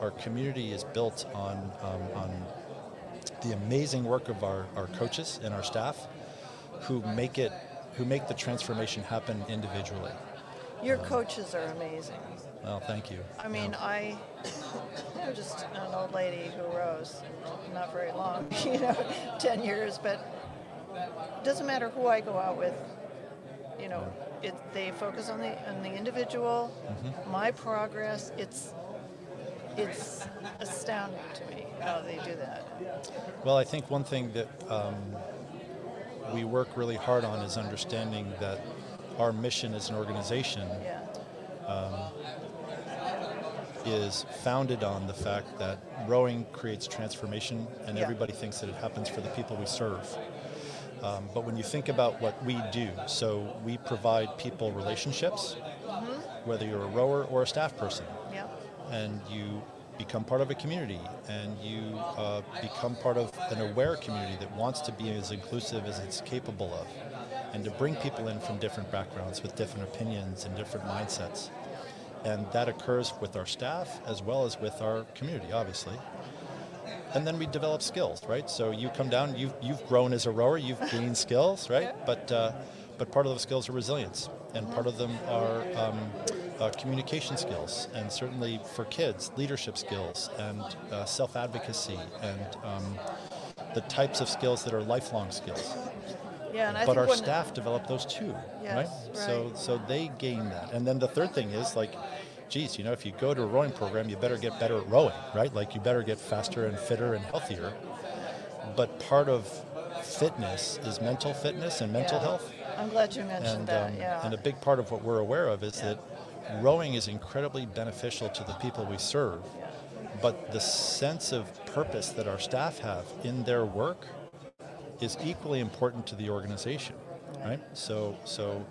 our 0.00 0.10
community 0.10 0.72
is 0.72 0.84
built 0.84 1.24
on, 1.34 1.56
um, 1.80 2.02
on 2.14 2.46
the 3.42 3.52
amazing 3.52 4.04
work 4.04 4.28
of 4.28 4.44
our, 4.44 4.66
our 4.76 4.86
coaches 4.88 5.40
and 5.42 5.52
our 5.52 5.62
staff 5.62 6.06
who 6.82 7.02
make 7.14 7.38
it 7.38 7.52
who 7.94 8.04
make 8.04 8.26
the 8.26 8.34
transformation 8.34 9.02
happen 9.02 9.44
individually. 9.48 10.12
Your 10.82 10.98
um, 10.98 11.04
coaches 11.04 11.54
are 11.54 11.64
amazing. 11.66 12.16
Well, 12.64 12.80
thank 12.80 13.10
you. 13.10 13.18
I 13.38 13.48
mean, 13.48 13.74
I, 13.78 14.16
I'm 15.22 15.34
just 15.34 15.66
an 15.74 15.94
old 15.94 16.12
lady 16.12 16.50
who 16.56 16.76
rose 16.76 17.20
not 17.74 17.92
very 17.92 18.12
long, 18.12 18.46
you 18.64 18.78
know, 18.78 18.96
10 19.38 19.62
years, 19.62 19.98
but 19.98 20.26
it 20.94 21.44
doesn't 21.44 21.66
matter 21.66 21.88
who 21.90 22.06
I 22.06 22.20
go 22.20 22.38
out 22.38 22.56
with, 22.56 22.74
you 23.80 23.88
know, 23.88 24.10
it, 24.42 24.54
they 24.72 24.90
focus 24.92 25.28
on 25.28 25.40
the, 25.40 25.68
on 25.68 25.82
the 25.82 25.92
individual, 25.92 26.72
mm-hmm. 26.86 27.30
my 27.30 27.50
progress, 27.50 28.32
it's, 28.38 28.74
it's 29.76 30.26
astounding 30.60 31.18
to 31.34 31.46
me 31.54 31.66
how 31.80 32.00
they 32.00 32.16
do 32.24 32.36
that. 32.36 32.66
Well, 33.44 33.56
I 33.56 33.64
think 33.64 33.90
one 33.90 34.04
thing 34.04 34.32
that 34.32 34.48
um, 34.70 34.94
we 36.34 36.44
work 36.44 36.76
really 36.76 36.96
hard 36.96 37.24
on 37.24 37.40
is 37.42 37.56
understanding 37.56 38.32
that 38.40 38.60
our 39.18 39.32
mission 39.32 39.74
as 39.74 39.90
an 39.90 39.96
organization 39.96 40.68
Yeah, 40.82 41.00
is 43.84 44.24
founded 44.44 44.84
on 44.84 45.06
the 45.06 45.12
fact 45.14 45.58
that 45.58 45.78
rowing 46.06 46.46
creates 46.52 46.86
transformation, 46.86 47.66
and 47.86 47.96
Yeah. 47.96 48.04
everybody 48.04 48.32
thinks 48.32 48.60
that 48.60 48.68
it 48.68 48.76
happens 48.76 49.08
for 49.08 49.20
the 49.20 49.28
people 49.30 49.56
we 49.56 49.66
serve. 49.66 50.06
Um, 51.02 51.28
but 51.34 51.42
when 51.44 51.56
you 51.56 51.64
think 51.64 51.88
about 51.88 52.20
what 52.20 52.40
we 52.44 52.60
do, 52.70 52.88
so 53.06 53.56
we 53.64 53.76
provide 53.78 54.38
people 54.38 54.70
relationships, 54.70 55.56
whether 56.44 56.64
you're 56.64 56.84
a 56.84 56.88
rower 56.88 57.24
or 57.24 57.42
a 57.42 57.46
staff 57.46 57.76
person, 57.76 58.06
and 58.92 59.20
you 59.28 59.62
become 59.98 60.24
part 60.24 60.40
of 60.40 60.50
a 60.50 60.54
community, 60.54 61.00
and 61.28 61.58
you 61.58 61.96
uh, 62.16 62.42
become 62.60 62.94
part 62.96 63.16
of 63.16 63.30
an 63.50 63.60
aware 63.70 63.96
community 63.96 64.36
that 64.40 64.50
wants 64.56 64.80
to 64.80 64.92
be 64.92 65.10
as 65.10 65.30
inclusive 65.30 65.84
as 65.84 65.98
it's 65.98 66.20
capable 66.22 66.72
of, 66.74 66.86
and 67.52 67.64
to 67.64 67.70
bring 67.72 67.94
people 67.96 68.28
in 68.28 68.38
from 68.40 68.58
different 68.58 68.90
backgrounds 68.90 69.42
with 69.42 69.54
different 69.54 69.84
opinions 69.84 70.44
and 70.44 70.56
different 70.56 70.86
mindsets. 70.86 71.50
And 72.24 72.46
that 72.52 72.68
occurs 72.68 73.12
with 73.20 73.36
our 73.36 73.46
staff 73.46 74.00
as 74.06 74.22
well 74.22 74.44
as 74.44 74.58
with 74.60 74.80
our 74.80 75.04
community, 75.14 75.52
obviously. 75.52 75.94
And 77.14 77.26
then 77.26 77.38
we 77.38 77.46
develop 77.46 77.82
skills, 77.82 78.22
right? 78.26 78.48
So 78.48 78.70
you 78.70 78.88
come 78.90 79.08
down, 79.08 79.36
you've, 79.36 79.54
you've 79.60 79.86
grown 79.86 80.12
as 80.12 80.26
a 80.26 80.30
rower, 80.30 80.56
you've 80.56 80.80
gained 80.90 81.16
skills, 81.16 81.68
right? 81.68 81.94
But, 82.06 82.30
uh, 82.32 82.52
but 82.96 83.10
part 83.10 83.26
of 83.26 83.32
those 83.32 83.42
skills 83.42 83.68
are 83.68 83.72
resilience, 83.72 84.28
and 84.54 84.70
part 84.72 84.86
of 84.86 84.96
them 84.98 85.10
are 85.28 85.62
um, 85.76 85.98
uh, 86.62 86.70
communication 86.70 87.36
skills, 87.36 87.88
and 87.94 88.10
certainly 88.10 88.60
for 88.74 88.84
kids, 88.86 89.32
leadership 89.36 89.76
skills, 89.76 90.30
and 90.38 90.62
uh, 90.92 91.04
self 91.04 91.34
advocacy, 91.36 91.98
and 92.22 92.40
um, 92.64 92.98
the 93.74 93.80
types 93.82 94.20
of 94.20 94.28
skills 94.28 94.62
that 94.64 94.72
are 94.72 94.82
lifelong 94.82 95.30
skills. 95.30 95.74
yeah, 96.54 96.68
and 96.68 96.78
I 96.78 96.86
but 96.86 96.96
our 96.96 97.08
staff 97.16 97.52
develop 97.52 97.86
those 97.88 98.06
too, 98.06 98.34
Yes, 98.62 98.76
right? 98.76 99.16
So 99.16 99.44
right. 99.46 99.58
so 99.58 99.80
they 99.88 100.10
gain 100.18 100.44
that, 100.50 100.72
and 100.72 100.86
then 100.86 100.98
the 101.00 101.08
third 101.08 101.34
thing 101.34 101.50
is 101.50 101.74
like, 101.74 101.92
geez, 102.48 102.78
you 102.78 102.84
know, 102.84 102.92
if 102.92 103.04
you 103.04 103.12
go 103.18 103.34
to 103.34 103.42
a 103.42 103.46
rowing 103.46 103.72
program, 103.72 104.08
you 104.08 104.16
better 104.16 104.36
get 104.38 104.58
better 104.60 104.78
at 104.78 104.88
rowing, 104.88 105.14
right? 105.34 105.52
Like 105.52 105.74
you 105.74 105.80
better 105.80 106.02
get 106.04 106.18
faster 106.18 106.66
and 106.66 106.78
fitter 106.78 107.14
and 107.14 107.24
healthier. 107.24 107.72
But 108.76 109.00
part 109.00 109.28
of 109.28 109.46
fitness 110.04 110.78
is 110.84 111.00
mental 111.00 111.34
fitness 111.34 111.80
and 111.80 111.92
mental 111.92 112.18
Yeah. 112.18 112.24
health, 112.24 112.52
I'm 112.78 112.88
glad 112.88 113.14
you 113.14 113.24
mentioned 113.24 113.58
and 113.60 113.68
that, 113.68 113.90
um, 113.92 113.96
yeah. 113.96 114.24
and 114.24 114.34
a 114.34 114.38
big 114.38 114.60
part 114.60 114.78
of 114.78 114.90
what 114.90 115.02
we're 115.02 115.18
aware 115.20 115.48
of 115.48 115.62
is 115.62 115.76
Yeah. 115.78 115.90
that 115.90 115.98
rowing 116.60 116.94
is 116.94 117.08
incredibly 117.08 117.66
beneficial 117.66 118.28
to 118.30 118.44
the 118.44 118.54
people 118.54 118.84
we 118.86 118.98
serve. 118.98 119.42
But 120.20 120.52
the 120.52 120.60
sense 120.60 121.32
of 121.32 121.64
purpose 121.66 122.10
that 122.10 122.28
our 122.28 122.38
staff 122.38 122.78
have 122.78 123.04
in 123.24 123.44
their 123.44 123.64
work 123.64 124.06
is 125.00 125.16
equally 125.24 125.60
important 125.60 126.06
to 126.06 126.14
the 126.14 126.30
organization, 126.30 126.94
right? 127.44 127.60
So, 127.72 128.16
so 128.24 128.64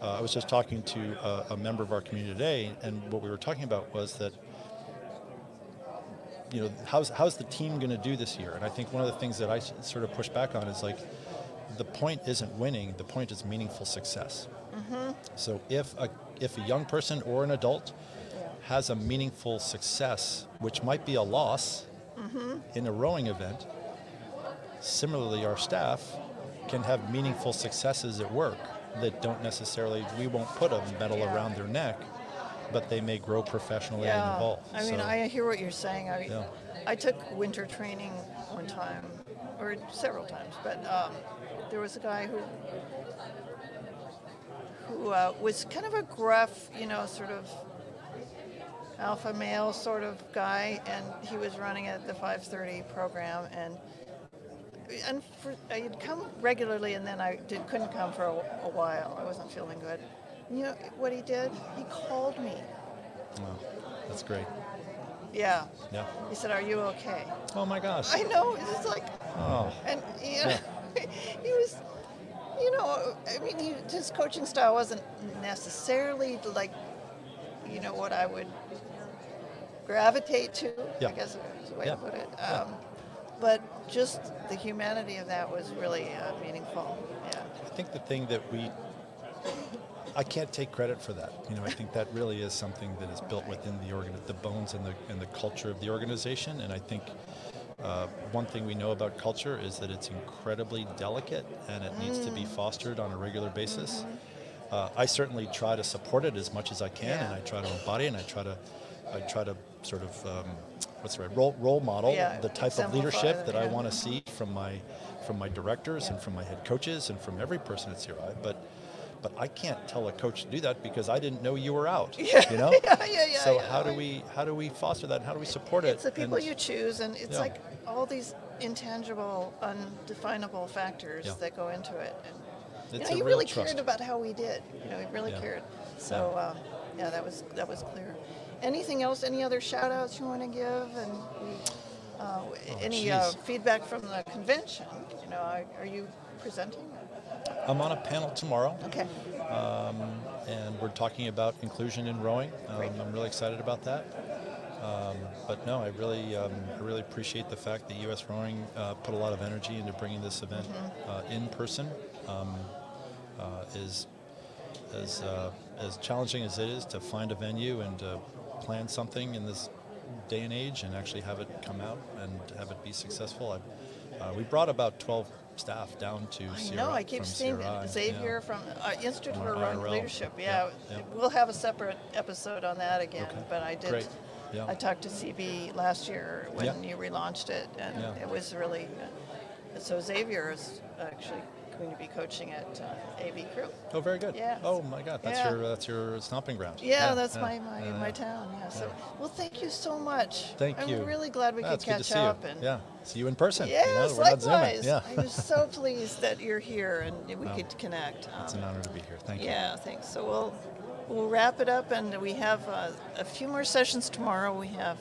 uh, 0.00 0.18
I 0.18 0.20
was 0.20 0.32
just 0.32 0.48
talking 0.48 0.82
to 0.82 1.00
a, 1.24 1.46
a 1.54 1.56
member 1.56 1.82
of 1.82 1.92
our 1.92 2.00
community 2.00 2.32
today, 2.32 2.72
and 2.82 3.02
what 3.10 3.22
we 3.22 3.30
were 3.30 3.36
talking 3.36 3.64
about 3.64 3.92
was 3.92 4.14
that, 4.18 4.32
you 6.52 6.60
know, 6.60 6.70
how's 6.84 7.08
how's 7.08 7.36
the 7.36 7.44
team 7.44 7.78
going 7.78 7.90
to 7.90 7.96
do 7.96 8.14
this 8.16 8.38
year? 8.38 8.52
And 8.52 8.64
I 8.64 8.68
think 8.68 8.92
one 8.92 9.02
of 9.02 9.08
the 9.12 9.18
things 9.18 9.38
that 9.38 9.50
i 9.50 9.58
sort 9.58 10.04
of 10.04 10.12
push 10.12 10.28
back 10.28 10.54
on 10.54 10.68
is 10.68 10.82
like, 10.82 10.98
the 11.78 11.84
point 11.84 12.20
isn't 12.28 12.52
winning; 12.58 12.94
the 12.96 13.04
point 13.04 13.32
is 13.32 13.44
meaningful 13.44 13.86
success. 13.86 14.46
So 15.36 15.60
if 15.68 15.94
a 15.98 16.08
if 16.40 16.58
a 16.58 16.62
young 16.62 16.84
person 16.84 17.22
or 17.22 17.44
an 17.44 17.50
adult 17.52 17.92
Yeah. 18.32 18.48
has 18.64 18.90
a 18.90 18.96
meaningful 18.96 19.58
success, 19.60 20.46
which 20.58 20.82
might 20.82 21.04
be 21.06 21.14
a 21.14 21.22
loss 21.22 21.86
in 22.74 22.86
a 22.86 22.92
rowing 22.92 23.26
event, 23.28 23.66
similarly, 24.80 25.44
our 25.44 25.56
staff 25.56 26.00
can 26.68 26.82
have 26.82 27.12
meaningful 27.12 27.52
successes 27.52 28.20
at 28.20 28.32
work 28.32 28.58
that 29.00 29.20
don't 29.22 29.42
necessarily, 29.42 30.04
we 30.18 30.26
won't 30.26 30.48
put 30.50 30.72
a 30.72 30.80
medal 30.98 31.18
Yeah. 31.18 31.34
around 31.34 31.54
their 31.56 31.66
neck, 31.66 31.98
but 32.72 32.88
they 32.88 33.00
may 33.00 33.18
grow 33.18 33.42
professionally 33.42 34.08
and 34.08 34.18
Yeah, 34.18 34.36
evolve. 34.36 34.60
I 34.72 34.82
mean, 34.84 34.98
So- 34.98 35.04
I 35.04 35.26
hear 35.28 35.46
what 35.46 35.58
you're 35.58 35.70
saying. 35.70 36.10
I, 36.10 36.20
Yeah. 36.26 36.44
I 36.86 36.94
took 36.96 37.16
winter 37.36 37.66
training 37.66 38.12
one 38.50 38.66
time, 38.66 39.04
or 39.58 39.76
several 39.90 40.26
times, 40.26 40.54
but 40.62 40.78
um, 40.86 41.12
there 41.70 41.80
was 41.80 41.96
a 41.96 42.00
guy 42.00 42.26
who 42.26 42.38
who 44.94 45.10
uh, 45.10 45.34
was 45.40 45.66
kind 45.70 45.86
of 45.86 45.94
a 45.94 46.02
gruff, 46.02 46.68
you 46.78 46.86
know, 46.86 47.06
sort 47.06 47.30
of 47.30 47.48
alpha 48.98 49.34
male 49.34 49.72
sort 49.72 50.02
of 50.02 50.22
guy, 50.32 50.80
and 50.86 51.04
he 51.26 51.36
was 51.36 51.58
running 51.58 51.88
at 51.88 52.06
the 52.06 52.12
5:30 52.12 52.88
program, 52.94 53.46
and 53.52 53.76
and 55.08 55.22
for, 55.42 55.54
I'd 55.70 55.98
come 55.98 56.26
regularly, 56.40 56.94
and 56.94 57.06
then 57.06 57.20
I 57.20 57.38
did, 57.48 57.66
couldn't 57.66 57.90
come 57.92 58.12
for 58.12 58.24
a, 58.24 58.32
a 58.64 58.70
while. 58.70 59.16
I 59.20 59.24
wasn't 59.24 59.50
feeling 59.50 59.78
good. 59.80 59.98
You 60.50 60.64
know 60.64 60.72
what 60.98 61.12
he 61.12 61.22
did? 61.22 61.50
He 61.76 61.84
called 61.84 62.38
me. 62.38 62.54
Wow, 63.40 63.58
that's 64.08 64.22
great. 64.22 64.46
Yeah. 65.32 65.64
Yeah. 65.92 66.06
He 66.28 66.36
said, 66.36 66.50
"Are 66.52 66.62
you 66.62 66.78
okay?" 66.80 67.24
Oh 67.56 67.66
my 67.66 67.80
gosh. 67.80 68.14
I 68.14 68.22
know. 68.22 68.54
It's 68.54 68.86
like, 68.86 69.04
Oh. 69.36 69.72
and 69.84 70.00
you 70.22 70.44
know, 70.44 70.56
he 71.42 71.52
was, 71.52 71.76
you 72.60 72.70
know, 72.72 73.16
I 73.28 73.38
mean, 73.42 73.58
he, 73.58 73.74
his 73.90 74.10
coaching 74.10 74.46
style 74.46 74.74
wasn't 74.74 75.02
necessarily 75.42 76.38
like, 76.54 76.72
you 77.70 77.80
know, 77.80 77.94
what 77.94 78.12
I 78.12 78.26
would 78.26 78.46
gravitate 79.86 80.54
to. 80.54 80.72
Yeah. 81.00 81.08
I 81.08 81.12
guess 81.12 81.36
is 81.62 81.70
the 81.70 81.74
way 81.76 81.86
Yeah. 81.86 81.92
to 81.92 81.96
put 82.00 82.14
it. 82.14 82.28
Yeah. 82.38 82.62
Um, 82.62 82.74
but 83.40 83.88
just 83.88 84.20
the 84.48 84.54
humanity 84.54 85.16
of 85.16 85.26
that 85.26 85.50
was 85.50 85.70
really 85.72 86.08
uh, 86.14 86.32
meaningful. 86.44 86.98
Yeah. 87.30 87.42
I 87.64 87.68
think 87.70 87.92
the 87.92 87.98
thing 87.98 88.26
that 88.26 88.40
we, 88.52 88.70
I 90.16 90.22
can't 90.22 90.52
take 90.52 90.70
credit 90.70 91.02
for 91.02 91.12
that. 91.14 91.32
You 91.50 91.56
know, 91.56 91.64
I 91.64 91.70
think 91.70 91.92
that 91.92 92.06
really 92.12 92.40
is 92.42 92.52
something 92.52 92.94
that 93.00 93.10
is 93.10 93.20
built 93.22 93.46
within 93.48 93.78
the 93.86 93.92
organ, 93.94 94.14
the 94.26 94.34
bones 94.34 94.74
and 94.74 94.86
the 94.86 94.94
and 95.08 95.20
the 95.20 95.26
culture 95.26 95.70
of 95.70 95.80
the 95.80 95.90
organization. 95.90 96.60
And 96.60 96.72
I 96.72 96.78
think 96.78 97.02
uh, 97.82 98.06
one 98.32 98.46
thing 98.46 98.66
we 98.66 98.74
know 98.74 98.92
about 98.92 99.18
culture 99.18 99.58
is 99.62 99.78
that 99.78 99.90
it's 99.90 100.08
incredibly 100.08 100.86
delicate 100.96 101.44
and 101.68 101.84
it 101.84 101.92
needs 101.98 102.18
to 102.20 102.30
be 102.30 102.44
fostered 102.44 102.98
on 102.98 103.12
a 103.12 103.16
regular 103.16 103.50
basis. 103.50 104.04
Uh, 104.70 104.88
I 104.96 105.06
certainly 105.06 105.48
try 105.52 105.76
to 105.76 105.84
support 105.84 106.24
it 106.24 106.36
as 106.36 106.52
much 106.52 106.72
as 106.72 106.82
I 106.82 106.88
can, 106.88 107.20
and 107.24 107.34
I 107.34 107.40
try 107.40 107.60
to 107.60 107.80
embody, 107.80 108.06
and 108.06 108.16
I 108.16 108.22
try 108.22 108.42
to, 108.42 108.56
I 109.12 109.20
try 109.20 109.44
to 109.44 109.56
sort 109.82 110.02
of, 110.02 110.26
um, 110.26 110.46
what's 111.00 111.16
the 111.16 111.22
right 111.22 111.36
role 111.36 111.54
role 111.60 111.80
model 111.80 112.12
Yeah, 112.14 112.40
the 112.40 112.48
type 112.48 112.78
of 112.78 112.94
leadership 112.94 113.46
that 113.46 113.54
I 113.54 113.66
want 113.66 113.86
to 113.86 113.92
see 113.92 114.22
from 114.36 114.52
my 114.52 114.80
from 115.26 115.38
my 115.38 115.48
directors 115.48 116.08
and 116.08 116.20
from 116.20 116.34
my 116.34 116.44
head 116.44 116.64
coaches 116.64 117.10
and 117.10 117.18
from 117.20 117.40
every 117.40 117.58
person 117.58 117.92
at 117.92 118.02
CRI. 118.02 118.34
But 118.42 118.56
but 119.24 119.32
I 119.38 119.48
can't 119.48 119.88
tell 119.88 120.06
a 120.08 120.12
coach 120.12 120.42
to 120.42 120.48
do 120.50 120.60
that 120.60 120.82
because 120.82 121.08
I 121.08 121.18
didn't 121.18 121.42
know 121.42 121.54
you 121.54 121.72
were 121.72 121.88
out. 121.88 122.14
Yeah, 122.32 122.52
You 122.52 122.58
know. 122.58 122.72
yeah, 122.84 122.96
yeah, 123.10 123.24
yeah, 123.32 123.38
So 123.40 123.54
yeah. 123.54 123.66
how 123.72 123.82
do 123.82 123.94
we 123.94 124.22
how 124.36 124.44
do 124.44 124.54
we 124.54 124.68
foster 124.68 125.06
that? 125.06 125.22
How 125.22 125.32
do 125.32 125.40
we 125.40 125.46
support 125.46 125.84
it? 125.84 125.94
It's 125.94 126.02
the 126.04 126.10
people 126.12 126.36
And- 126.36 126.44
you 126.44 126.54
choose, 126.54 127.00
and 127.00 127.16
it's 127.16 127.32
Yeah. 127.32 127.38
like 127.46 127.56
all 127.86 128.04
these 128.04 128.34
intangible, 128.60 129.54
undefinable 129.62 130.66
factors 130.68 131.24
Yeah. 131.26 131.32
that 131.40 131.56
go 131.56 131.68
into 131.68 131.96
it. 131.98 132.14
And 132.92 132.92
you 132.92 132.98
know, 133.00 133.14
real 133.16 133.24
really 133.26 133.46
trust. 133.46 133.68
cared 133.70 133.80
about 133.80 134.00
how 134.00 134.18
we 134.18 134.34
did. 134.34 134.62
You 134.84 134.90
know, 134.90 134.98
he 134.98 135.06
really 135.06 135.32
cared. 135.32 135.62
So 135.96 136.16
um, 136.44 136.56
yeah, 136.98 137.08
that 137.08 137.24
was 137.24 137.44
that 137.54 137.66
was 137.66 137.82
clear. 137.92 138.14
Anything 138.62 139.02
else? 139.02 139.24
Any 139.24 139.42
other 139.42 139.60
shout 139.60 139.90
outs 139.90 140.20
you 140.20 140.26
want 140.26 140.42
to 140.42 140.48
give? 140.48 140.86
And 141.02 141.12
we, 141.42 141.52
uh, 142.20 142.42
any 142.88 143.10
uh, 143.10 143.22
Oh, 143.24 143.32
feedback 143.44 143.82
from 143.84 144.02
the 144.02 144.22
convention? 144.30 144.86
You 145.22 145.30
know, 145.30 145.38
are, 145.38 145.64
are 145.80 145.86
you 145.86 146.08
presenting? 146.40 146.84
I'm 147.66 147.80
on 147.80 147.92
a 147.92 147.96
panel 147.96 148.30
tomorrow. 148.30 148.76
Okay. 148.84 149.06
um, 149.48 149.96
and 150.46 150.78
we're 150.80 150.88
talking 150.88 151.28
about 151.28 151.54
inclusion 151.62 152.06
in 152.06 152.20
rowing. 152.20 152.50
Um, 152.68 152.82
I'm 153.00 153.12
really 153.12 153.26
excited 153.26 153.60
about 153.60 153.82
that. 153.84 154.04
Um, 154.82 155.16
but 155.48 155.66
no, 155.66 155.80
I 155.80 155.88
really, 155.88 156.36
um, 156.36 156.52
I 156.76 156.80
really 156.80 157.00
appreciate 157.00 157.48
the 157.48 157.56
fact 157.56 157.88
that 157.88 157.96
U.S. 158.02 158.24
Rowing 158.28 158.66
uh, 158.76 158.92
put 158.94 159.14
a 159.14 159.16
lot 159.16 159.32
of 159.32 159.40
energy 159.40 159.76
into 159.76 159.92
bringing 159.94 160.20
this 160.20 160.42
event 160.42 160.66
Mm-hmm. 160.68 161.10
uh, 161.10 161.34
in 161.34 161.48
person. 161.48 161.88
Um, 162.28 162.54
uh, 163.38 163.64
is 163.74 164.06
as 164.94 165.22
uh, 165.22 165.50
as 165.78 165.96
challenging 165.98 166.42
as 166.42 166.58
it 166.58 166.68
is 166.68 166.84
to 166.86 167.00
find 167.00 167.32
a 167.32 167.34
venue 167.34 167.80
and 167.80 167.98
to 167.98 168.18
plan 168.60 168.88
something 168.88 169.34
in 169.34 169.44
this 169.44 169.68
day 170.28 170.40
and 170.40 170.52
age 170.52 170.82
and 170.82 170.94
actually 170.94 171.20
have 171.22 171.40
it 171.40 171.48
come 171.64 171.80
out 171.80 171.98
and 172.20 172.58
have 172.58 172.70
it 172.70 172.82
be 172.84 172.92
successful. 172.92 173.52
I, 173.52 174.22
uh, 174.22 174.32
we 174.34 174.44
brought 174.44 174.68
about 174.68 175.00
12 175.00 175.30
staff 175.60 175.98
down 175.98 176.26
to 176.28 176.44
I 176.44 176.74
know. 176.74 176.90
I 176.90 177.02
keep 177.02 177.24
seeing 177.24 177.60
Xavier 177.86 178.34
yeah. 178.34 178.40
from 178.40 178.60
uh, 178.80 178.92
Institute 179.02 179.34
for 179.36 179.52
From 179.52 179.60
Rowing 179.60 179.78
IRL. 179.78 179.90
Leadership. 179.90 180.32
Yeah, 180.38 180.70
Yeah, 180.90 180.96
yeah. 180.96 181.02
we'll 181.14 181.30
have 181.30 181.48
a 181.48 181.52
separate 181.54 181.98
episode 182.14 182.64
on 182.64 182.78
that 182.78 183.00
again. 183.00 183.28
Okay. 183.30 183.44
But 183.48 183.62
I 183.62 183.74
did. 183.74 183.90
Great. 183.90 184.08
Yeah. 184.52 184.66
I 184.68 184.74
talked 184.74 185.02
to 185.02 185.08
CB 185.08 185.74
last 185.74 186.08
year 186.08 186.48
when 186.52 186.84
you 186.84 186.96
relaunched 186.96 187.50
it, 187.50 187.68
and 187.78 187.96
it 188.20 188.28
was 188.28 188.54
really. 188.54 188.88
So 189.78 189.98
Xavier 189.98 190.52
is 190.52 190.80
actually 191.00 191.40
going 191.78 191.90
to 191.90 191.96
be 191.96 192.06
coaching 192.08 192.52
at 192.52 192.80
uh, 192.80 193.22
AV 193.24 193.52
Crew. 193.54 193.66
Oh, 193.92 194.00
very 194.00 194.18
good. 194.18 194.34
Yeah. 194.34 194.58
Oh 194.64 194.82
my 194.82 195.02
God, 195.02 195.20
that's 195.22 195.38
Yeah. 195.38 195.50
your 195.50 195.68
that's 195.68 195.86
your 195.88 196.20
stomping 196.20 196.56
ground. 196.56 196.80
Yeah, 196.82 197.14
that's 197.14 197.36
yeah, 197.36 197.42
my 197.42 197.58
my, 197.60 197.84
yeah, 197.84 197.92
my 197.98 198.10
town. 198.10 198.48
Yeah. 198.60 198.68
So, 198.68 198.86
Yeah. 198.86 199.04
well, 199.18 199.28
thank 199.28 199.62
you 199.62 199.70
so 199.70 199.98
much. 199.98 200.54
Thank 200.56 200.78
you. 200.88 200.98
I'm 200.98 201.04
really 201.06 201.30
glad 201.30 201.54
we 201.54 201.62
Yeah, 201.62 201.68
could 201.70 201.74
it's 201.74 201.84
catch 201.84 202.02
see 202.04 202.14
up 202.18 202.42
you. 202.42 202.50
and. 202.50 202.62
yeah, 202.62 202.80
see 203.02 203.18
you 203.18 203.26
in 203.28 203.34
person. 203.34 203.68
you 203.68 203.74
know, 203.74 203.80
Yes, 203.80 204.12
we're 204.16 204.24
not 204.24 204.42
zooming. 204.42 204.58
likewise. 204.60 204.84
Yeah, 204.86 205.00
I 205.10 205.14
was 205.22 205.32
so 205.32 205.66
pleased 205.72 206.20
that 206.22 206.40
you're 206.40 206.58
here 206.58 207.00
and 207.00 207.26
we 207.28 207.34
Well, 207.46 207.54
could 207.56 207.76
connect. 207.78 208.28
it's 208.44 208.52
Um, 208.54 208.58
an 208.60 208.64
honor 208.64 208.82
to 208.82 208.90
be 208.90 209.00
here. 209.00 209.18
Thank 209.24 209.42
you. 209.42 209.48
Yeah, 209.48 209.76
thanks. 209.76 210.08
So 210.08 210.24
we'll 210.24 210.54
we'll 211.08 211.28
wrap 211.28 211.60
it 211.60 211.68
up, 211.68 211.90
and 211.92 212.16
we 212.20 212.32
have 212.32 212.66
uh, 212.68 212.90
a 213.16 213.24
few 213.24 213.46
more 213.48 213.64
sessions 213.64 214.08
tomorrow. 214.08 214.58
We 214.58 214.68
have 214.68 214.96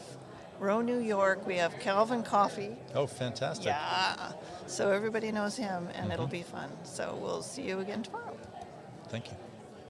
Row 0.63 0.79
New 0.81 0.99
York. 0.99 1.45
We 1.45 1.57
have 1.57 1.77
Calvin 1.79 2.23
Coffey. 2.23 2.77
Oh, 2.95 3.05
fantastic. 3.05 3.65
Yeah. 3.65 4.31
So 4.65 4.91
everybody 4.91 5.29
knows 5.31 5.57
him, 5.57 5.89
and 5.93 6.11
it'll 6.11 6.25
Mm-hmm. 6.25 6.31
be 6.31 6.41
fun. 6.43 6.69
So 6.83 7.19
we'll 7.21 7.41
see 7.41 7.63
you 7.63 7.81
again 7.81 8.01
tomorrow. 8.01 8.37
Thank 9.09 9.29
you. 9.29 9.37